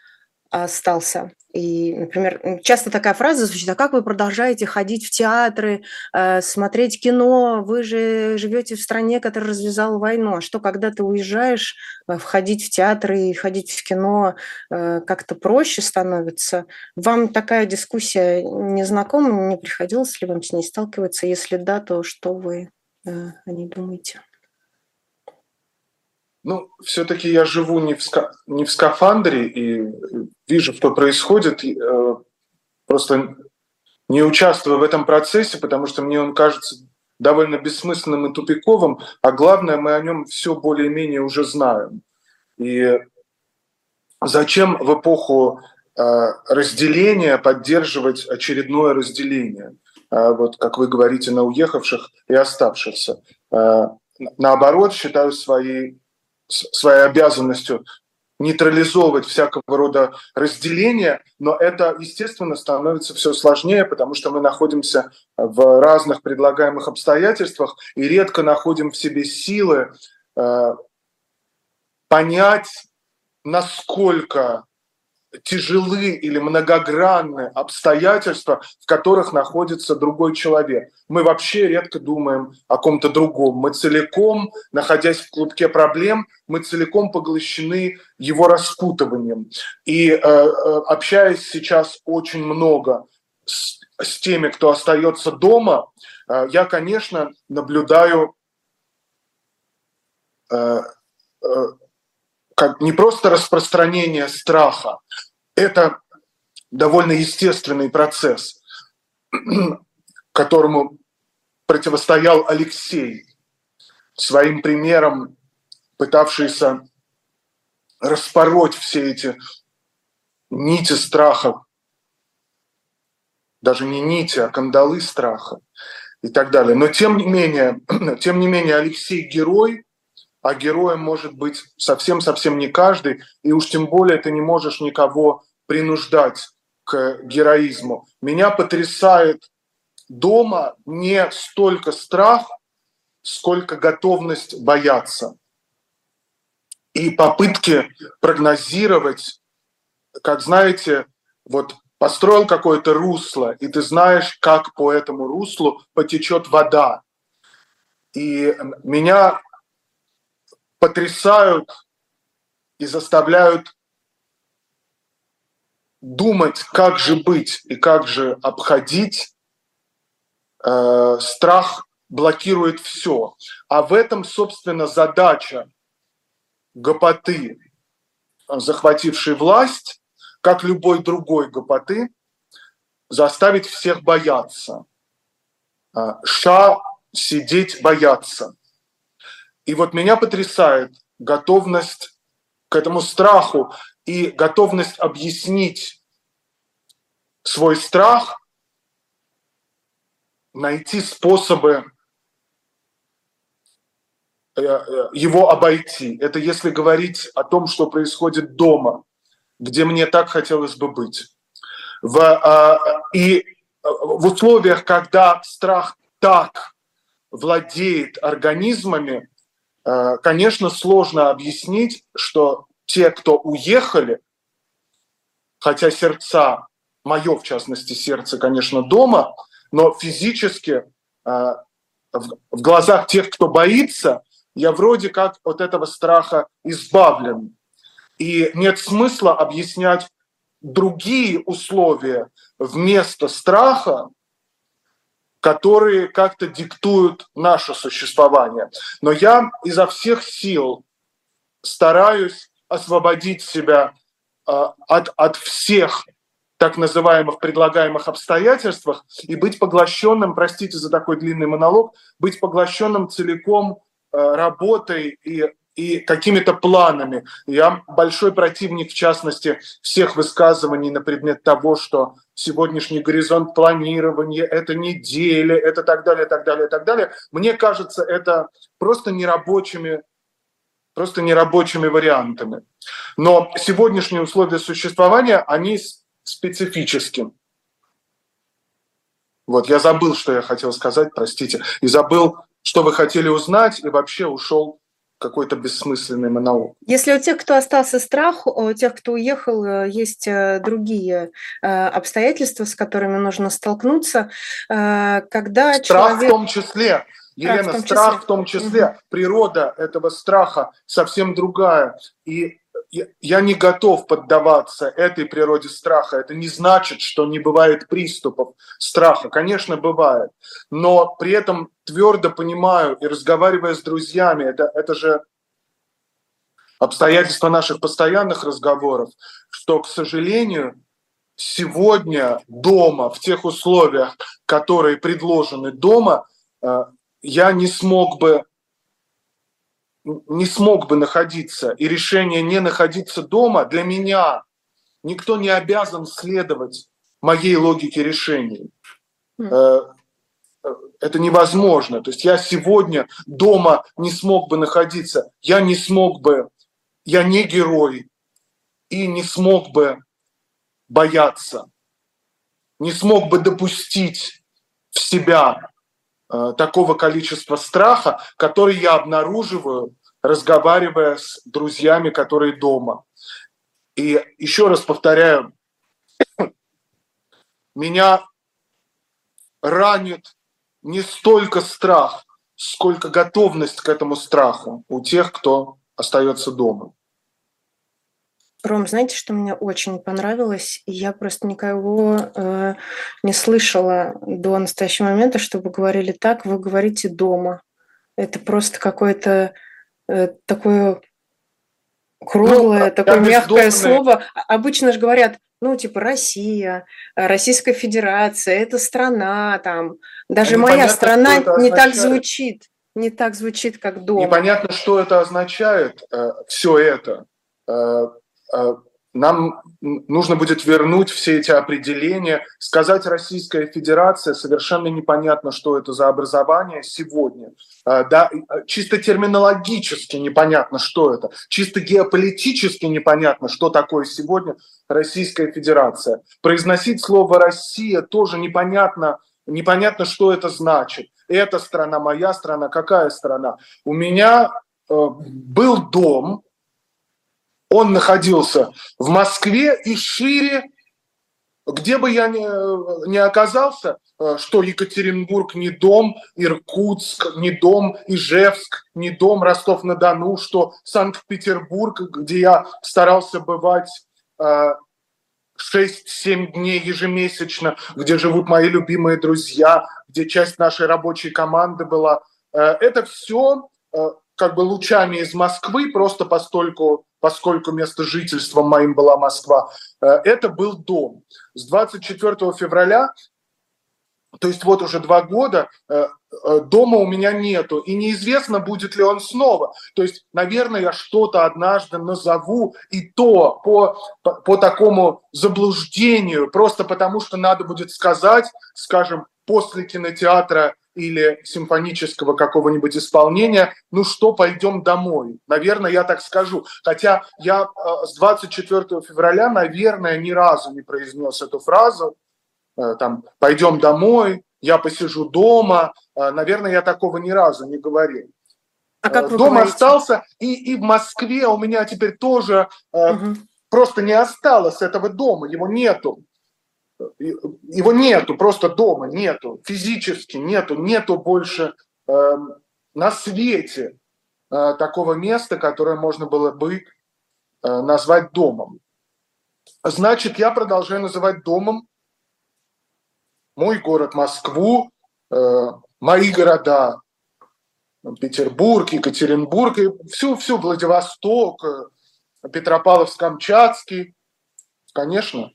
[0.50, 1.32] остался.
[1.52, 5.82] И, например, часто такая фраза звучит, а как вы продолжаете ходить в театры,
[6.12, 10.36] э, смотреть кино, вы же живете в стране, которая развязала войну.
[10.36, 11.76] А что, когда ты уезжаешь,
[12.08, 14.36] э, входить в театры и ходить в кино
[14.70, 16.66] э, как-то проще становится?
[16.94, 21.26] Вам такая дискуссия не знакома, не приходилось ли вам с ней сталкиваться?
[21.26, 22.70] Если да, то что вы
[23.04, 24.20] о ней думаете?
[26.42, 28.32] Ну, все-таки я живу не в, ска...
[28.46, 29.86] не в скафандре и
[30.48, 32.16] вижу, что происходит, э,
[32.86, 33.36] просто
[34.08, 36.76] не участвую в этом процессе, потому что мне он кажется
[37.18, 42.00] довольно бессмысленным и тупиковым, а главное, мы о нем все более-менее уже знаем.
[42.56, 42.98] И
[44.22, 45.60] зачем в эпоху
[45.94, 46.02] э,
[46.48, 49.76] разделения поддерживать очередное разделение,
[50.10, 53.20] э, вот как вы говорите, на уехавших и оставшихся.
[54.36, 55.98] Наоборот, считаю своей
[56.50, 57.84] своей обязанностью
[58.40, 65.80] нейтрализовывать всякого рода разделения, но это, естественно, становится все сложнее, потому что мы находимся в
[65.80, 69.92] разных предлагаемых обстоятельствах и редко находим в себе силы
[70.36, 70.74] э,
[72.08, 72.70] понять,
[73.44, 74.64] насколько
[75.44, 80.90] тяжелы или многогранные обстоятельства, в которых находится другой человек.
[81.08, 83.56] Мы вообще редко думаем о ком-то другом.
[83.56, 89.50] Мы целиком, находясь в клубке проблем, мы целиком поглощены его распутыванием.
[89.84, 93.06] И э, э общаясь сейчас очень много
[93.44, 95.90] с, с теми, кто остается дома,
[96.28, 98.34] э, я, конечно, наблюдаю
[100.50, 100.80] э,
[101.42, 101.66] э,
[102.60, 104.98] как не просто распространение страха,
[105.56, 106.02] это
[106.70, 108.60] довольно естественный процесс,
[110.32, 110.98] которому
[111.64, 113.24] противостоял Алексей,
[114.12, 115.38] своим примером
[115.96, 116.86] пытавшийся
[117.98, 119.38] распороть все эти
[120.50, 121.64] нити страха,
[123.62, 125.60] даже не нити, а кандалы страха
[126.22, 126.76] и так далее.
[126.76, 127.80] Но тем не менее,
[128.20, 129.86] тем не менее Алексей герой,
[130.42, 135.42] а героем может быть совсем-совсем не каждый, и уж тем более ты не можешь никого
[135.66, 136.48] принуждать
[136.84, 138.06] к героизму.
[138.20, 139.44] Меня потрясает
[140.08, 142.48] дома не столько страх,
[143.22, 145.36] сколько готовность бояться.
[146.92, 147.88] И попытки
[148.20, 149.40] прогнозировать,
[150.22, 151.06] как знаете,
[151.44, 157.02] вот построил какое-то русло, и ты знаешь, как по этому руслу потечет вода.
[158.14, 159.40] И меня
[160.80, 161.70] потрясают
[162.78, 163.76] и заставляют
[166.00, 169.34] думать, как же быть и как же обходить,
[170.64, 173.36] э, страх блокирует все.
[173.68, 175.70] А в этом, собственно, задача
[176.74, 177.60] гопоты,
[178.48, 180.00] захватившей власть,
[180.40, 182.08] как любой другой гопоты,
[183.10, 184.86] заставить всех бояться.
[185.94, 186.78] Э, ша
[187.12, 188.54] сидеть бояться.
[189.70, 192.18] И вот меня потрясает готовность
[192.68, 193.72] к этому страху
[194.04, 196.02] и готовность объяснить
[197.44, 198.42] свой страх,
[200.52, 201.84] найти способы
[204.56, 206.18] э, э, его обойти.
[206.20, 209.04] Это если говорить о том, что происходит дома,
[209.60, 211.28] где мне так хотелось бы быть.
[212.02, 212.80] В, а,
[213.14, 213.44] и
[213.84, 216.74] в условиях, когда страх так
[217.30, 219.39] владеет организмами, Э,
[219.84, 224.20] конечно, сложно объяснить, что те, кто уехали,
[225.58, 226.66] хотя сердца,
[227.04, 229.34] мое в частности сердце, конечно, дома,
[229.72, 230.84] но физически
[231.24, 231.54] э,
[232.12, 234.22] в глазах тех, кто боится,
[234.54, 237.56] я вроде как от этого страха избавлен.
[238.18, 240.08] И нет смысла объяснять
[240.60, 242.28] другие условия
[242.58, 244.08] вместо страха,
[245.40, 248.70] которые как-то диктуют наше существование.
[249.00, 250.84] Но я изо всех сил
[251.62, 253.94] стараюсь освободить себя
[254.46, 254.52] э,
[254.88, 256.04] от, от всех
[256.58, 263.78] так называемых предлагаемых обстоятельствах и быть поглощенным, простите за такой длинный монолог, быть поглощенным целиком
[264.12, 265.46] э, работой и
[265.80, 267.24] и какими-то планами.
[267.46, 274.74] Я большой противник, в частности, всех высказываний на предмет того, что сегодняшний горизонт планирования, это
[274.74, 277.12] неделя, это так далее, так далее, так далее.
[277.32, 280.02] Мне кажется, это просто нерабочими
[280.92, 282.62] просто нерабочими вариантами.
[283.16, 285.78] Но сегодняшние условия существования, они
[286.24, 287.32] специфическим.
[289.46, 293.88] Вот, я забыл, что я хотел сказать, простите, и забыл, что вы хотели узнать, и
[293.88, 294.79] вообще ушел
[295.20, 296.74] какой-то бессмысленный монолог.
[296.86, 301.30] Если у тех, кто остался страх, у тех, кто уехал, э, есть э, другие
[301.62, 304.30] э, обстоятельства, с которыми нужно столкнуться,
[304.68, 306.28] когда страх человек...
[306.28, 307.04] в том числе.
[307.36, 308.84] Елена, страх в том числе, страх в том числе.
[308.84, 308.94] Угу.
[309.08, 311.96] природа этого страха совсем другая.
[312.24, 312.59] И
[312.90, 316.16] я не готов поддаваться этой природе страха.
[316.16, 319.28] Это не значит, что не бывает приступов страха.
[319.28, 320.30] Конечно, бывает.
[320.70, 325.22] Но при этом твердо понимаю и разговаривая с друзьями, это, это же
[326.80, 329.10] обстоятельства наших постоянных разговоров,
[329.50, 330.82] что, к сожалению,
[331.36, 334.16] сегодня дома, в тех условиях,
[334.46, 336.26] которые предложены дома,
[336.62, 336.84] э,
[337.22, 338.44] я не смог бы
[340.04, 344.42] не смог бы находиться, и решение не находиться дома для меня,
[345.02, 346.88] никто не обязан следовать
[347.20, 348.70] моей логике решений.
[349.38, 349.94] Mm.
[351.00, 352.02] Это невозможно.
[352.02, 356.48] То есть я сегодня дома не смог бы находиться, я не смог бы,
[357.04, 358.10] я не герой,
[358.90, 359.98] и не смог бы
[360.88, 361.70] бояться,
[362.78, 364.42] не смог бы допустить
[364.90, 365.69] в себя
[366.30, 373.04] такого количества страха, который я обнаруживаю, разговаривая с друзьями, которые дома.
[373.96, 375.52] И еще раз повторяю,
[377.74, 378.24] меня
[379.62, 380.36] ранит
[380.82, 382.24] не столько страх,
[382.54, 386.92] сколько готовность к этому страху у тех, кто остается дома.
[388.64, 390.82] Ром, знаете, что мне очень понравилось?
[390.86, 392.74] Я просто никого э,
[393.22, 397.62] не слышала до настоящего момента, чтобы говорили так, вы говорите дома.
[398.16, 399.54] Это просто какое-то
[400.08, 401.00] э, такое
[402.24, 404.24] круглое, ну, такое мягкое слово.
[404.34, 409.96] А, обычно же говорят, ну, типа Россия, Российская Федерация, это страна, там.
[410.28, 414.26] Даже моя страна не так звучит, не так звучит, как дома.
[414.26, 417.24] Непонятно, что это означает, э, все это.
[419.12, 426.06] Нам нужно будет вернуть все эти определения, сказать Российская Федерация, совершенно непонятно, что это за
[426.06, 427.50] образование сегодня.
[427.84, 428.30] Э, да,
[428.66, 431.30] чисто терминологически непонятно, что это.
[431.48, 434.54] Чисто геополитически непонятно, что такое сегодня
[434.88, 436.20] Российская Федерация.
[436.40, 441.08] Произносить слово «Россия» тоже непонятно, непонятно, что это значит.
[441.26, 443.56] Эта страна, моя страна, какая страна.
[443.84, 444.52] У меня
[444.88, 446.44] э, был дом,
[447.70, 450.64] он находился в Москве и шире,
[451.66, 458.86] где бы я ни, ни оказался, э, что Екатеринбург не дом, Иркутск не дом, Ижевск
[458.94, 463.88] не дом, Ростов-на-Дону, что Санкт-Петербург, где я старался бывать
[464.40, 464.66] 6-7
[465.64, 472.22] э, дней ежемесячно, где живут мои любимые друзья, где часть нашей рабочей команды была.
[472.52, 473.68] Э, это все
[474.36, 480.48] как бы лучами из Москвы, просто постольку поскольку место жительства моим была Москва, э, это
[480.48, 481.22] был дом.
[481.54, 483.12] С 24 февраля,
[484.38, 486.06] то есть вот уже два года, э,
[486.44, 489.74] э, дома у меня нету, и неизвестно, будет ли он снова.
[489.94, 496.84] То есть, наверное, я что-то однажды назову, и то по, по, по такому заблуждению, просто
[496.84, 504.82] потому что надо будет сказать, скажем, после кинотеатра или симфонического какого-нибудь исполнения, ну что, пойдем
[504.82, 505.38] домой.
[505.46, 506.66] Наверное, я так скажу.
[506.82, 512.16] Хотя я э, с 24 февраля, наверное, ни разу не произнес эту фразу,
[512.76, 515.92] э, там, пойдем домой, я посижу дома.
[516.16, 518.28] Э, наверное, я такого ни разу не говорил.
[519.02, 519.72] А как Дом говорите?
[519.72, 523.36] остался, и, и в Москве у меня теперь тоже угу.
[523.70, 526.22] просто не осталось этого дома, его нету
[527.18, 531.74] его нету, просто дома нету, физически нету, нету больше
[532.06, 532.36] э,
[532.94, 533.98] на свете
[534.50, 536.82] э, такого места, которое можно было бы э,
[537.62, 538.80] назвать домом.
[539.82, 541.88] Значит, я продолжаю называть домом
[543.56, 544.90] мой город Москву,
[545.30, 545.66] э,
[546.00, 547.00] мои города
[548.20, 554.14] Петербург, Екатеринбург, и всю, всю Владивосток, э, Петропавловск-Камчатский,
[554.92, 555.52] конечно.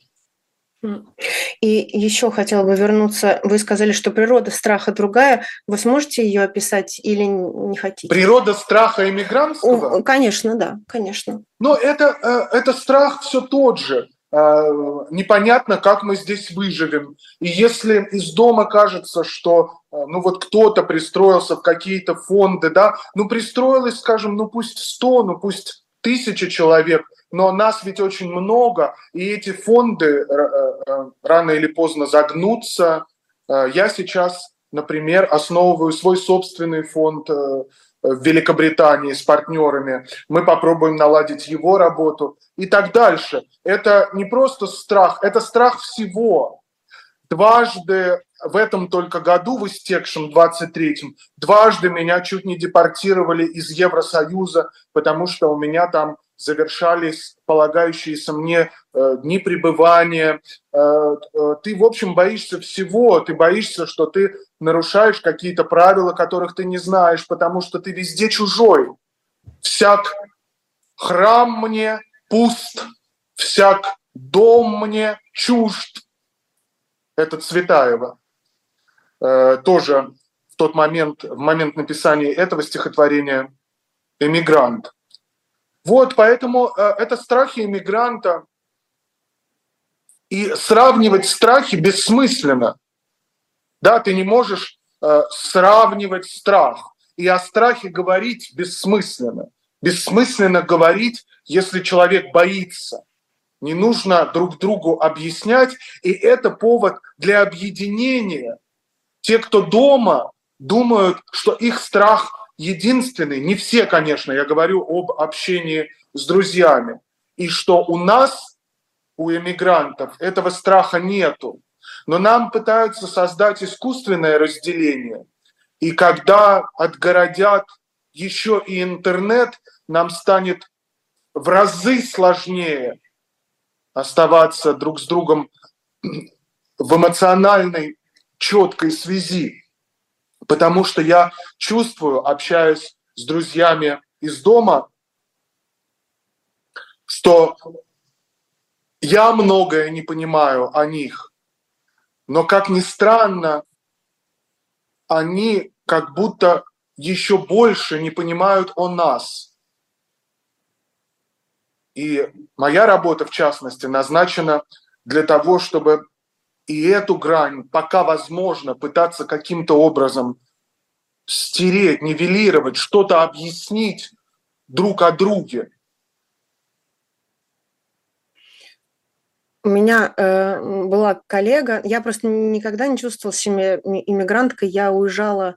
[1.61, 3.39] И еще хотела бы вернуться.
[3.43, 5.45] Вы сказали, что природа страха другая.
[5.67, 8.13] Вы сможете ее описать или не хотите?
[8.13, 10.01] Природа страха иммигрантского?
[10.01, 11.41] Конечно, да, конечно.
[11.59, 14.09] Но это, э, это страх все тот же.
[14.31, 14.69] Э,
[15.11, 17.15] непонятно, как мы здесь выживем.
[17.39, 22.95] И если из дома кажется, что э, ну вот кто-то пристроился в какие-то фонды, да,
[23.13, 28.93] ну пристроилось, скажем, ну пусть 100, ну пусть тысяча человек, но нас ведь очень много,
[29.12, 33.06] и эти фонды э, э, рано или поздно загнутся.
[33.49, 40.06] Э, я сейчас, например, основываю свой собственный фонд в Великобритании с партнерами.
[40.30, 43.41] Мы попробуем наладить его работу и так дальше.
[43.64, 46.62] Это не просто страх, это страх всего.
[47.32, 54.69] Дважды в этом только году, в истекшем 23-м, дважды меня чуть не депортировали из Евросоюза,
[54.93, 60.41] потому что у меня там завершались полагающиеся мне э, дни пребывания.
[60.73, 63.19] Э, э, ты, в общем, боишься всего.
[63.21, 68.29] Ты боишься, что ты нарушаешь какие-то правила, которых ты не знаешь, потому что ты везде
[68.29, 68.89] чужой.
[69.61, 70.13] Всяк
[70.95, 72.86] храм мне пуст,
[73.36, 76.05] всяк дом мне чужд.
[77.15, 78.17] Это Цветаева.
[79.63, 80.13] Тоже
[80.49, 83.53] в тот момент, в момент написания этого стихотворения
[84.19, 84.93] «Эмигрант».
[85.86, 88.45] Вот, поэтому э, это страхи иммигранта.
[90.30, 92.78] И сравнивать страхи бессмысленно.
[93.82, 96.95] Да, ты не можешь э, сравнивать страх.
[97.17, 99.49] И о страхе говорить бессмысленно.
[99.82, 103.03] Бессмысленно говорить, если человек боится.
[103.61, 108.57] Не нужно друг другу объяснять, и это повод для объединения.
[109.26, 115.89] Те, кто дома, думают, что их страх единственный, не все, конечно, я говорю об общении
[116.13, 116.99] с друзьями,
[117.36, 118.59] и что у нас,
[119.17, 121.59] у эмигрантов, этого страха нету.
[122.05, 125.26] Но нам пытаются создать искусственное разделение.
[125.80, 127.65] И когда отгородят
[128.13, 130.69] еще и интернет, нам станет
[131.34, 132.99] в разы сложнее
[133.95, 135.49] оставаться друг с другом
[136.03, 137.97] в эмоциональной
[138.45, 139.65] четкой связи
[140.47, 144.89] потому что я чувствую, общаясь с друзьями из дома,
[147.05, 147.57] что
[149.01, 151.33] я многое не понимаю о них,
[152.27, 153.63] но, как ни странно,
[155.07, 156.65] они как будто
[156.97, 159.55] еще больше не понимают о нас.
[161.93, 164.63] И моя работа, в частности, назначена
[165.05, 166.07] для того, чтобы
[166.68, 170.39] и эту грань, пока возможно, пытаться каким-то образом
[171.26, 174.11] стереть, нивелировать, что-то объяснить
[174.68, 175.72] друг о друге.
[179.63, 185.55] У меня э, была коллега, я просто никогда не чувствовала себя иммигранткой, я уезжала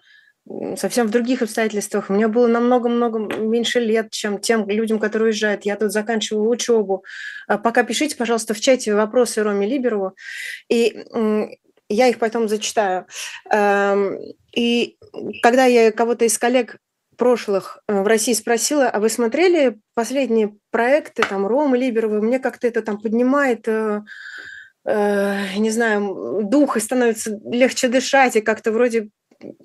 [0.77, 2.11] совсем в других обстоятельствах.
[2.11, 5.65] У меня было намного-много меньше лет, чем тем людям, которые уезжают.
[5.65, 7.05] Я тут заканчиваю учебу.
[7.47, 10.15] А пока пишите, пожалуйста, в чате вопросы Роме Либерову,
[10.69, 11.05] и
[11.89, 13.07] я их потом зачитаю.
[13.51, 14.19] Эм,
[14.55, 14.99] и
[15.43, 16.77] когда я кого-то из коллег
[17.17, 22.67] прошлых э, в России спросила, а вы смотрели последние проекты, там, Ромы Либеровой, мне как-то
[22.67, 24.03] это там поднимает э,
[24.85, 29.11] э, не знаю, дух, и становится легче дышать, и как-то вроде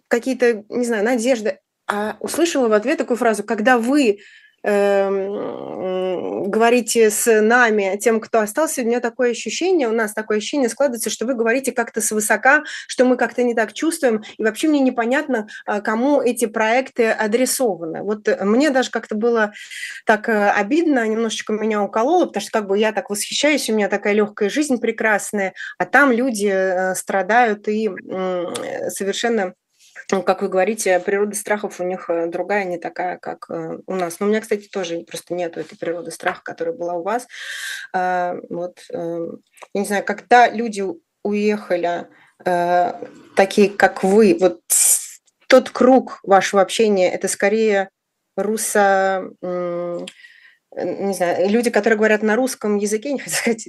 [0.08, 1.60] какие-то, не знаю, надежды.
[1.88, 4.20] А услышала в ответ такую фразу, когда вы
[4.64, 5.10] э,
[6.48, 11.10] говорите с нами, тем, кто остался, у меня такое ощущение, у нас такое ощущение складывается,
[11.10, 15.48] что вы говорите как-то свысока, что мы как-то не так чувствуем, и вообще мне непонятно,
[15.66, 18.04] а, кому эти проекты адресованы.
[18.04, 19.54] Вот мне даже как-то было
[20.06, 23.90] так э, обидно, немножечко меня укололо, потому что как бы я так восхищаюсь, у меня
[23.90, 27.90] такая легкая жизнь прекрасная, а там люди э, страдают и
[28.90, 29.54] совершенно
[30.22, 34.20] как вы говорите, природа страхов у них э, другая, не такая, как э, у нас.
[34.20, 37.28] Но у меня, кстати, тоже просто нету этой природы страха, которая была у вас.
[37.94, 39.30] А, вот, я
[39.74, 40.84] не знаю, когда люди
[41.24, 42.08] уехали,
[42.46, 42.94] э,
[43.36, 44.62] такие, как вы, вот
[45.48, 47.90] тот круг вашего общения, это скорее
[48.36, 49.32] руссо
[50.76, 53.68] не знаю, люди, которые говорят на русском языке, не сказать,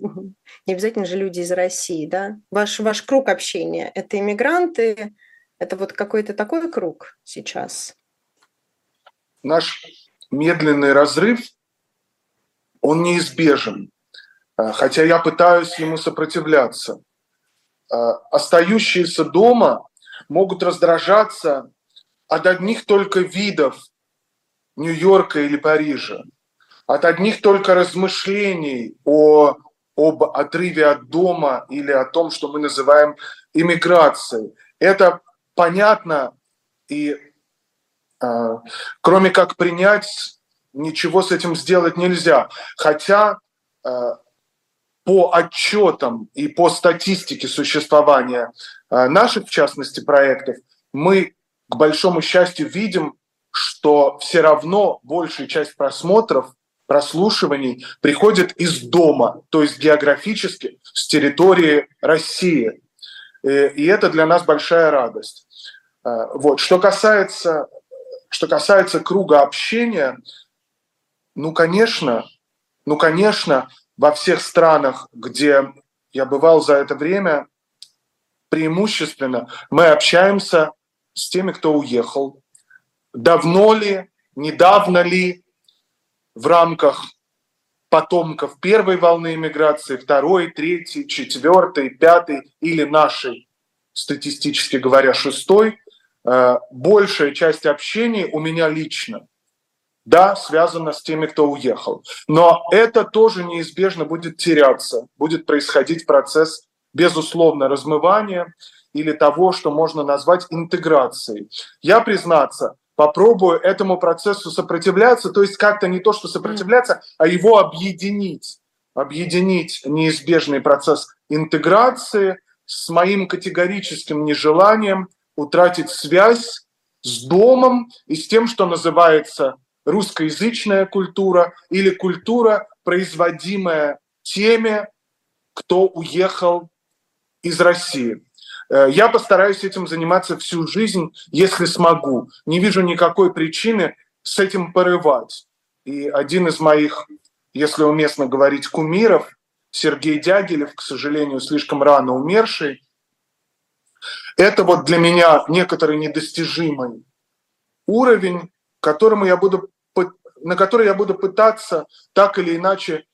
[0.67, 2.39] не обязательно же люди из России, да?
[2.51, 5.13] Ваш, ваш круг общения– это иммигранты,
[5.59, 7.95] это вот какой-то такой круг сейчас?
[9.43, 9.85] Наш
[10.31, 11.41] медленный разрыв,
[12.81, 13.91] он неизбежен.
[14.57, 17.01] А, хотя я пытаюсь ему сопротивляться.
[17.91, 19.89] А, остающиеся дома
[20.29, 21.71] могут раздражаться
[22.29, 23.79] от одних только видов
[24.77, 26.23] Нью-Йорка или Парижа,
[26.87, 29.57] от одних только размышлений о,
[29.97, 33.17] об отрыве от дома или о том, что мы называем
[33.53, 34.55] иммиграцией.
[34.79, 35.21] Это
[35.55, 36.37] понятно,
[36.89, 37.17] и
[38.23, 38.59] э,
[39.01, 40.39] кроме как принять,
[40.73, 42.49] ничего с этим сделать нельзя.
[42.77, 43.39] Хотя
[43.85, 43.89] э,
[45.05, 48.51] по отчетам и по статистике существования
[48.91, 50.57] э, наших, в частности, проектов,
[50.93, 51.35] мы,
[51.69, 53.15] к большому счастью, видим,
[53.51, 56.55] что все равно большая часть просмотров,
[56.87, 62.83] прослушиваний приходит из дома, то есть географически с территории России.
[63.45, 65.47] Э, и это для нас большая радость.
[66.05, 66.61] Э, вот.
[66.61, 67.69] Что, касается,
[68.31, 70.19] что касается круга общения,
[71.37, 72.25] ну, конечно,
[72.87, 75.73] ну, конечно, во всех странах, где
[76.13, 77.47] я бывал за это время,
[78.49, 80.71] преимущественно мы общаемся
[81.13, 82.41] с теми, кто уехал.
[83.13, 85.45] Давно ли, недавно ли,
[86.35, 87.05] в рамках
[87.95, 93.49] потомков первой волны иммиграции, второй, третьей, четвертой, пятой или нашей,
[93.93, 95.79] статистически говоря, шестой,
[96.25, 99.29] э, большая часть общения у меня лично,
[100.05, 102.03] да, связана с теми, кто уехал.
[102.27, 108.55] Но это тоже неизбежно будет теряться, будет происходить процесс, безусловно, размывания
[108.93, 111.49] или того, что можно назвать интеграцией.
[111.81, 117.59] Я, признаться, попробую этому процессу сопротивляться, то есть как-то не то, что сопротивляться, а его
[117.59, 118.59] объединить.
[118.95, 126.65] Объединить неизбежный процесс интеграции с моим категорическим нежеланием утратить связь
[127.03, 134.87] с домом и с тем, что называется русскоязычная культура или культура, производимая теми,
[135.55, 136.71] кто уехал
[137.43, 138.24] из России.
[138.71, 142.29] Э, я постараюсь этим заниматься всю жизнь, если смогу.
[142.47, 145.47] Не вижу никакой причины с этим порывать.
[145.85, 147.07] И один из моих,
[147.53, 149.31] если уместно говорить, кумиров,
[149.71, 152.83] Сергей Дягилев, к сожалению, слишком рано умерший,
[154.37, 157.05] это вот для меня некоторый недостижимый
[157.87, 159.71] уровень, которому я буду,
[160.43, 163.05] на который я буду пытаться так или иначе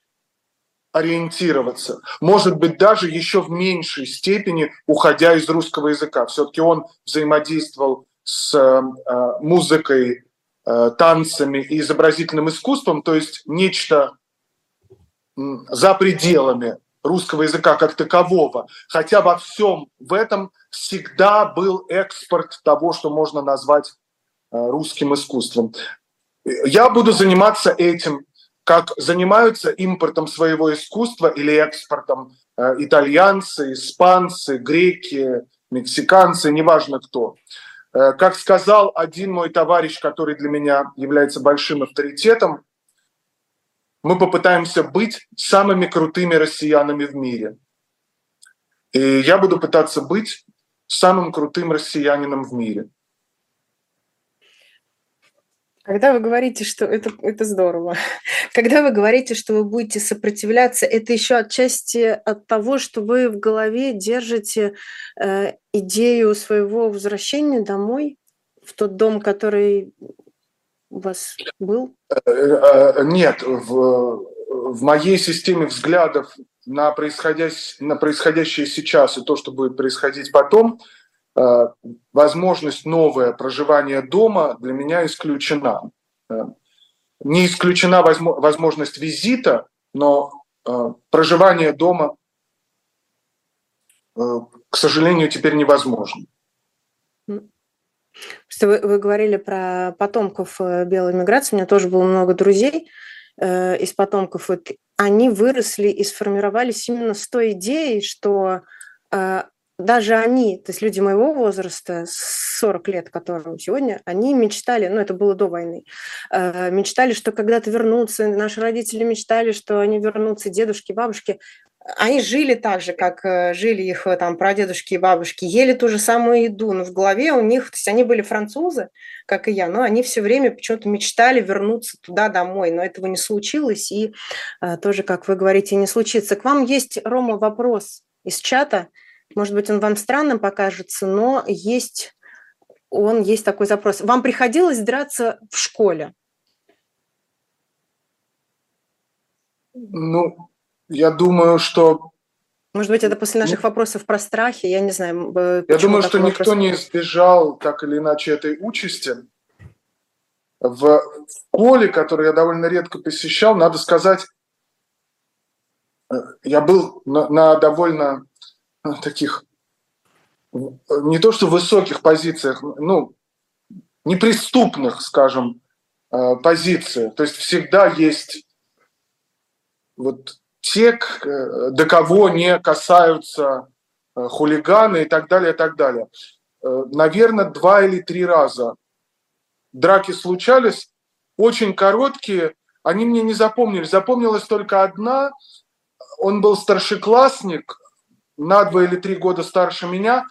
[0.93, 2.01] ориентироваться.
[2.20, 6.26] Может быть, даже еще в меньшей степени, уходя из русского языка.
[6.26, 8.82] Все-таки он взаимодействовал с э,
[9.41, 10.24] музыкой,
[10.66, 14.16] э, танцами и изобразительным искусством, то есть нечто
[15.36, 18.66] за пределами русского языка как такового.
[18.88, 23.95] Хотя во всем в этом всегда был экспорт того, что можно назвать
[24.53, 25.72] э, русским искусством.
[26.45, 28.24] Я буду заниматься этим
[28.71, 35.43] как занимаются импортом своего искусства или экспортом э, итальянцы, испанцы, греки,
[35.73, 37.35] мексиканцы, неважно кто.
[37.93, 42.62] Э, как сказал один мой товарищ, который для меня является большим авторитетом,
[44.05, 47.59] мы попытаемся быть самыми крутыми россиянами в мире.
[48.93, 50.47] И я буду пытаться быть
[50.87, 52.89] самым крутым россиянином в мире.
[55.91, 57.97] Когда вы говорите, что это, это здорово,
[58.55, 63.41] когда вы говорите, что вы будете сопротивляться, это еще отчасти от того, что вы в
[63.41, 64.74] голове держите
[65.20, 68.18] э, идею своего возвращения домой,
[68.64, 69.93] в тот дом, который
[70.91, 71.97] у вас был?
[72.09, 76.32] Э, э, нет, в, в моей системе взглядов
[76.66, 80.78] на происходящее, на происходящее сейчас и то, что будет происходить потом–
[82.12, 85.91] возможность новое проживания дома для меня исключена.
[86.28, 86.45] Э,
[87.22, 90.33] не исключена возможность визита, но
[90.66, 92.16] э, проживание дома,
[94.16, 96.26] к сожалению, теперь невозможно.
[97.26, 101.55] Вы, вы говорили про потомков белой миграции.
[101.55, 102.91] У меня тоже было много друзей
[103.41, 104.49] э, из потомков.
[104.49, 108.62] Вот они выросли и сформировались именно с той идеей, что
[109.11, 109.45] э,
[109.81, 115.14] даже они, то есть люди моего возраста, 40 лет, которым сегодня, они мечтали, ну это
[115.14, 115.85] было до войны,
[116.31, 121.41] э, мечтали, что когда-то вернутся, наши родители мечтали, что они вернутся, дедушки, бабушки,
[121.97, 125.89] они жили так же, как э, жили их э, там прадедушки и бабушки, ели ту
[125.89, 128.91] же самую еду, но в голове у них, то есть они были французы,
[129.26, 133.16] как и я, но они все время почему-то мечтали вернуться туда домой, но этого не
[133.16, 134.12] случилось, и
[134.83, 136.37] тоже, как вы говорите, не случится.
[136.37, 138.89] К вам есть, Рома, вопрос из чата–
[139.35, 142.16] может быть, он вам странным покажется, но есть,
[142.91, 144.01] он есть такой запрос.
[144.01, 146.14] Вам приходилось драться в школе?
[149.72, 150.51] Ну,
[150.89, 152.11] я думаю, что...
[152.72, 155.33] Может быть, это после наших вопросов про страхи, я не знаю.
[155.68, 156.39] Я думаю, что вопрос...
[156.39, 159.16] никто не избежал так или иначе этой участи.
[160.61, 161.01] В
[161.49, 164.26] школе, которую я довольно редко посещал, надо сказать,
[166.43, 168.26] я был на, на довольно
[169.03, 169.45] таких
[170.53, 173.14] не то что высоких позициях, ну,
[174.05, 175.61] неприступных, скажем,
[176.11, 177.14] э, позициях.
[177.14, 178.47] То есть всегда есть
[179.97, 183.68] вот те, э, до кого не касаются
[184.16, 186.09] э, хулиганы и так далее, и так далее.
[186.62, 188.74] Наверное, два или три раза
[189.72, 190.93] драки случались,
[191.39, 193.89] очень короткие, они мне не запомнились.
[193.89, 195.31] Запомнилась только одна,
[196.18, 197.80] он был старшеклассник,
[198.41, 200.26] на два или три года старше меня,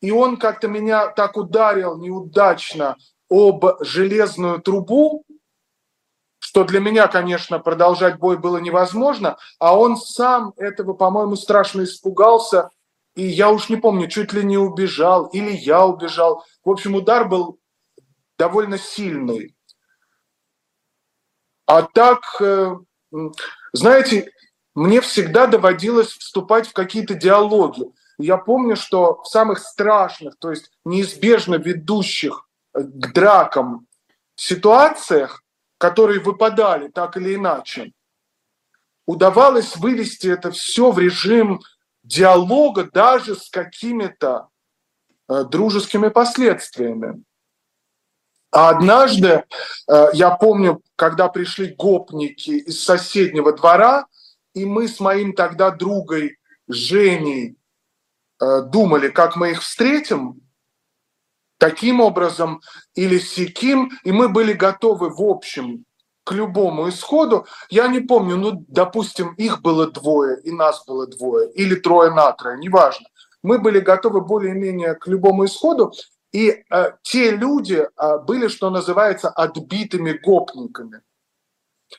[0.00, 2.96] и он как-то меня так ударил неудачно
[3.30, 5.24] об железную трубу,
[6.38, 12.68] что для меня, конечно, продолжать бой было невозможно, а он сам этого, по-моему, страшно испугался,
[13.14, 16.44] и я уж не помню, чуть ли не убежал, или я убежал.
[16.64, 17.58] В общем, удар был
[18.36, 19.56] довольно сильный.
[21.66, 22.76] А так, э,
[23.72, 24.33] знаете,
[24.74, 27.84] мне всегда доводилось вступать в какие-то диалоги.
[28.18, 33.86] Я помню, что в самых страшных, то есть неизбежно ведущих э, к дракам
[34.36, 35.42] ситуациях,
[35.78, 37.92] которые выпадали так или иначе,
[39.06, 41.60] удавалось вывести это все в режим
[42.02, 44.48] диалога даже с какими-то
[45.28, 47.22] э, дружескими последствиями.
[48.50, 49.44] А однажды,
[49.88, 54.06] э, я помню, когда пришли гопники из соседнего двора,
[54.54, 56.38] и мы с моим тогда другой
[56.68, 57.56] Женей
[58.40, 60.40] э, думали, как мы их встретим,
[61.58, 62.60] таким образом
[62.94, 65.84] или сяким, и мы были готовы в общем
[66.24, 67.46] к любому исходу.
[67.68, 72.32] Я не помню, ну, допустим, их было двое, и нас было двое, или трое на
[72.32, 73.06] трое, неважно.
[73.42, 75.92] Мы были готовы более-менее к любому исходу,
[76.32, 81.02] и э, те люди э, были, что называется, отбитыми гопниками.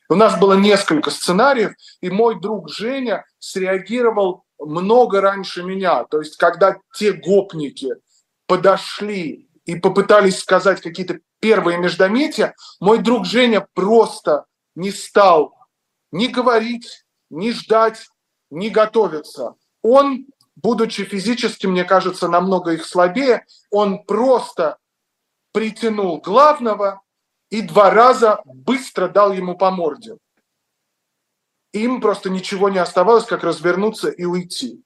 [0.10, 6.04] У нас было несколько сценариев, и мой друг Женя среагировал много раньше меня.
[6.06, 7.96] То есть, когда те гопники
[8.48, 15.56] подошли и попытались сказать какие-то первые междометия, мой друг Женя просто не стал
[16.12, 18.08] ни говорить, ни ждать,
[18.50, 19.56] ни готовиться.
[19.82, 20.26] Он,
[20.56, 24.78] будучи физически, мне кажется, намного их слабее, он просто
[25.52, 27.02] притянул главного
[27.56, 30.18] и два раза быстро дал ему по морде.
[31.72, 34.84] Им просто ничего не оставалось, как развернуться и уйти.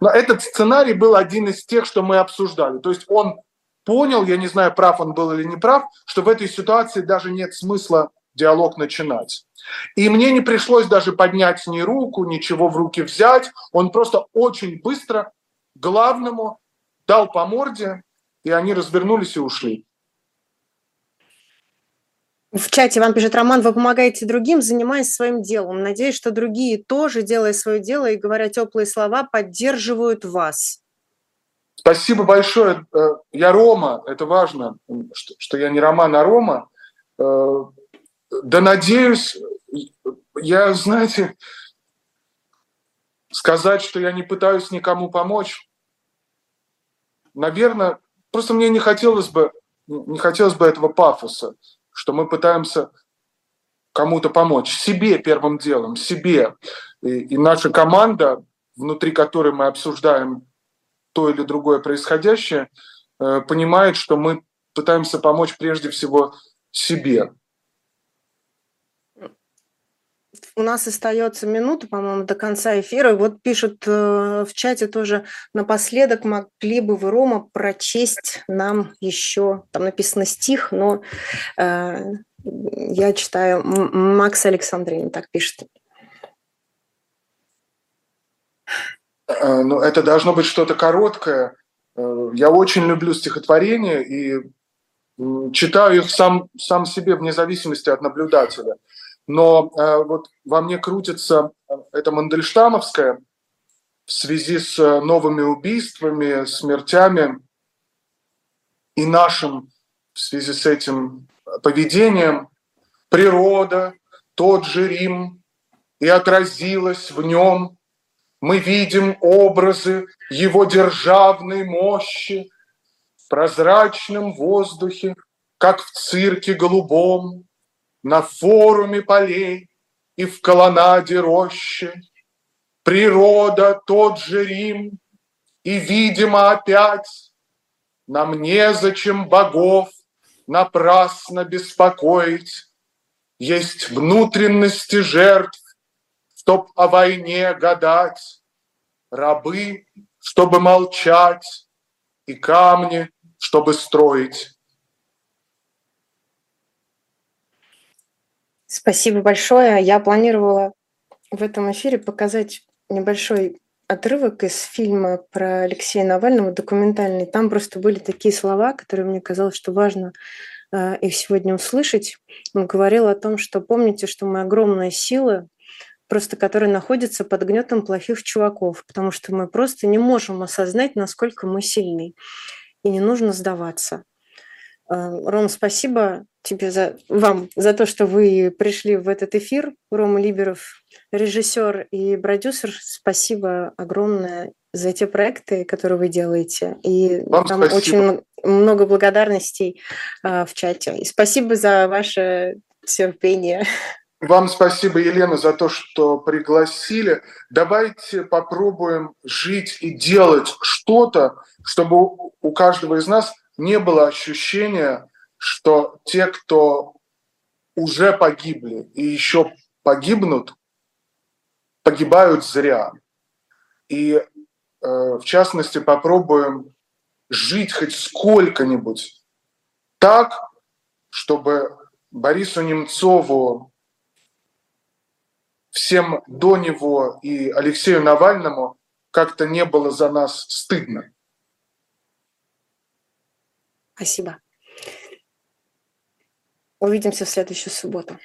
[0.00, 2.78] Но этот сценарий был один из тех, что мы обсуждали.
[2.78, 3.40] То есть он
[3.84, 7.30] понял, я не знаю, прав он был или не прав, что в этой ситуации даже
[7.30, 9.46] нет смысла диалог начинать.
[9.96, 13.50] И мне не пришлось даже поднять ни руку, ничего в руки взять.
[13.72, 15.32] Он просто очень быстро
[15.74, 16.58] главному
[17.06, 18.02] дал по морде,
[18.44, 19.86] и они развернулись и ушли.
[22.52, 25.84] В чате вам пишет Роман, вы помогаете другим, занимаясь своим делом.
[25.84, 30.82] Надеюсь, что другие тоже, делая свое дело и говоря теплые слова, поддерживают вас.
[31.76, 32.86] Спасибо большое.
[32.92, 34.76] Э, я Рома, это важно,
[35.38, 36.68] что я не Роман, а Рома.
[37.18, 37.64] Э,
[38.42, 39.38] да надеюсь,
[40.36, 41.36] я, знаете,
[43.30, 45.70] сказать, что я не пытаюсь никому помочь,
[47.32, 48.00] наверное,
[48.32, 49.52] просто мне не хотелось бы,
[49.86, 51.54] не хотелось бы этого пафоса
[52.00, 52.90] что мы пытаемся
[53.92, 56.54] кому-то помочь, себе первым делом, себе.
[57.02, 58.42] И, и наша команда,
[58.74, 60.46] внутри которой мы обсуждаем
[61.12, 62.70] то или другое происходящее,
[63.18, 64.42] э, понимает, что мы
[64.72, 66.34] пытаемся помочь прежде всего
[66.70, 67.34] себе.
[70.60, 73.14] У нас остается минута, по-моему, до конца эфира.
[73.14, 79.84] Вот пишут э, в чате тоже напоследок, могли бы вы, Рома, прочесть нам еще, там
[79.84, 81.00] написано стих, но
[81.56, 82.12] э,
[82.44, 85.66] я читаю, Макс Александрин так пишет.
[89.28, 91.54] Э, ну, это должно быть что-то короткое.
[91.96, 94.42] Э, я очень люблю стихотворения и
[95.54, 98.74] читаю их сам, сам себе вне зависимости от наблюдателя–
[99.30, 103.20] но э, вот во мне крутится э, это Мандельштамовское
[104.04, 107.38] в связи с э, новыми убийствами, смертями
[108.96, 109.70] и нашим
[110.12, 111.28] в связи с этим
[111.62, 112.48] поведением.
[113.08, 113.94] Природа,
[114.34, 115.42] тот же Рим,
[116.00, 117.78] и отразилась в нем.
[118.40, 122.50] Мы видим образы его державной мощи
[123.16, 125.14] в прозрачном воздухе,
[125.58, 127.44] как в цирке голубом,
[128.02, 129.68] на форуме полей
[130.16, 132.02] и в колоннаде рощи.
[132.82, 134.98] Природа тот же Рим,
[135.62, 137.32] и, видимо, опять
[138.06, 139.90] нам незачем богов
[140.46, 142.66] напрасно беспокоить.
[143.38, 145.60] Есть внутренности жертв
[146.40, 148.42] чтоб о войне гадать,
[149.10, 149.84] рабы,
[150.18, 151.68] чтобы молчать,
[152.26, 154.58] и камни, чтобы строить.
[158.72, 159.82] Спасибо большое.
[159.82, 160.74] Я планировала
[161.32, 167.26] в этом эфире показать небольшой отрывок из фильма про Алексея Навального, документальный.
[167.26, 170.12] Там просто были такие слова, которые мне казалось, что важно
[170.70, 172.18] э, их сегодня услышать.
[172.54, 175.48] Он говорил о том, что помните, что мы огромная сила,
[176.06, 181.48] просто которая находится под гнетом плохих чуваков, потому что мы просто не можем осознать, насколько
[181.48, 182.14] мы сильны.
[182.84, 184.04] И не нужно сдаваться.
[184.88, 189.72] Э, Ром, спасибо тебе за, вам за то, что вы пришли в этот эфир.
[189.90, 190.82] Рома Либеров,
[191.12, 196.76] режиссер и продюсер, спасибо огромное за те проекты, которые вы делаете.
[196.82, 197.76] И Вам там спасибо.
[197.76, 199.80] очень много благодарностей
[200.22, 200.96] э, в чате.
[200.96, 203.66] И спасибо за ваше терпение.
[204.20, 207.22] Вам спасибо, Елена, за то, что пригласили.
[207.48, 215.06] Давайте попробуем жить и делать что-то, чтобы у каждого из нас не было ощущения,
[215.40, 216.96] что те, кто
[217.74, 220.54] уже погибли и еще погибнут,
[221.82, 222.92] погибают зря.
[223.88, 224.26] И э,
[224.82, 226.74] в частности попробуем
[227.30, 229.24] жить хоть сколько-нибудь
[229.98, 230.34] так,
[231.08, 233.72] чтобы Борису Немцову,
[235.70, 238.76] всем до него и Алексею Навальному
[239.10, 241.10] как-то не было за нас стыдно.
[243.94, 244.38] Спасибо.
[246.80, 248.18] Увидимся в следующую субботу.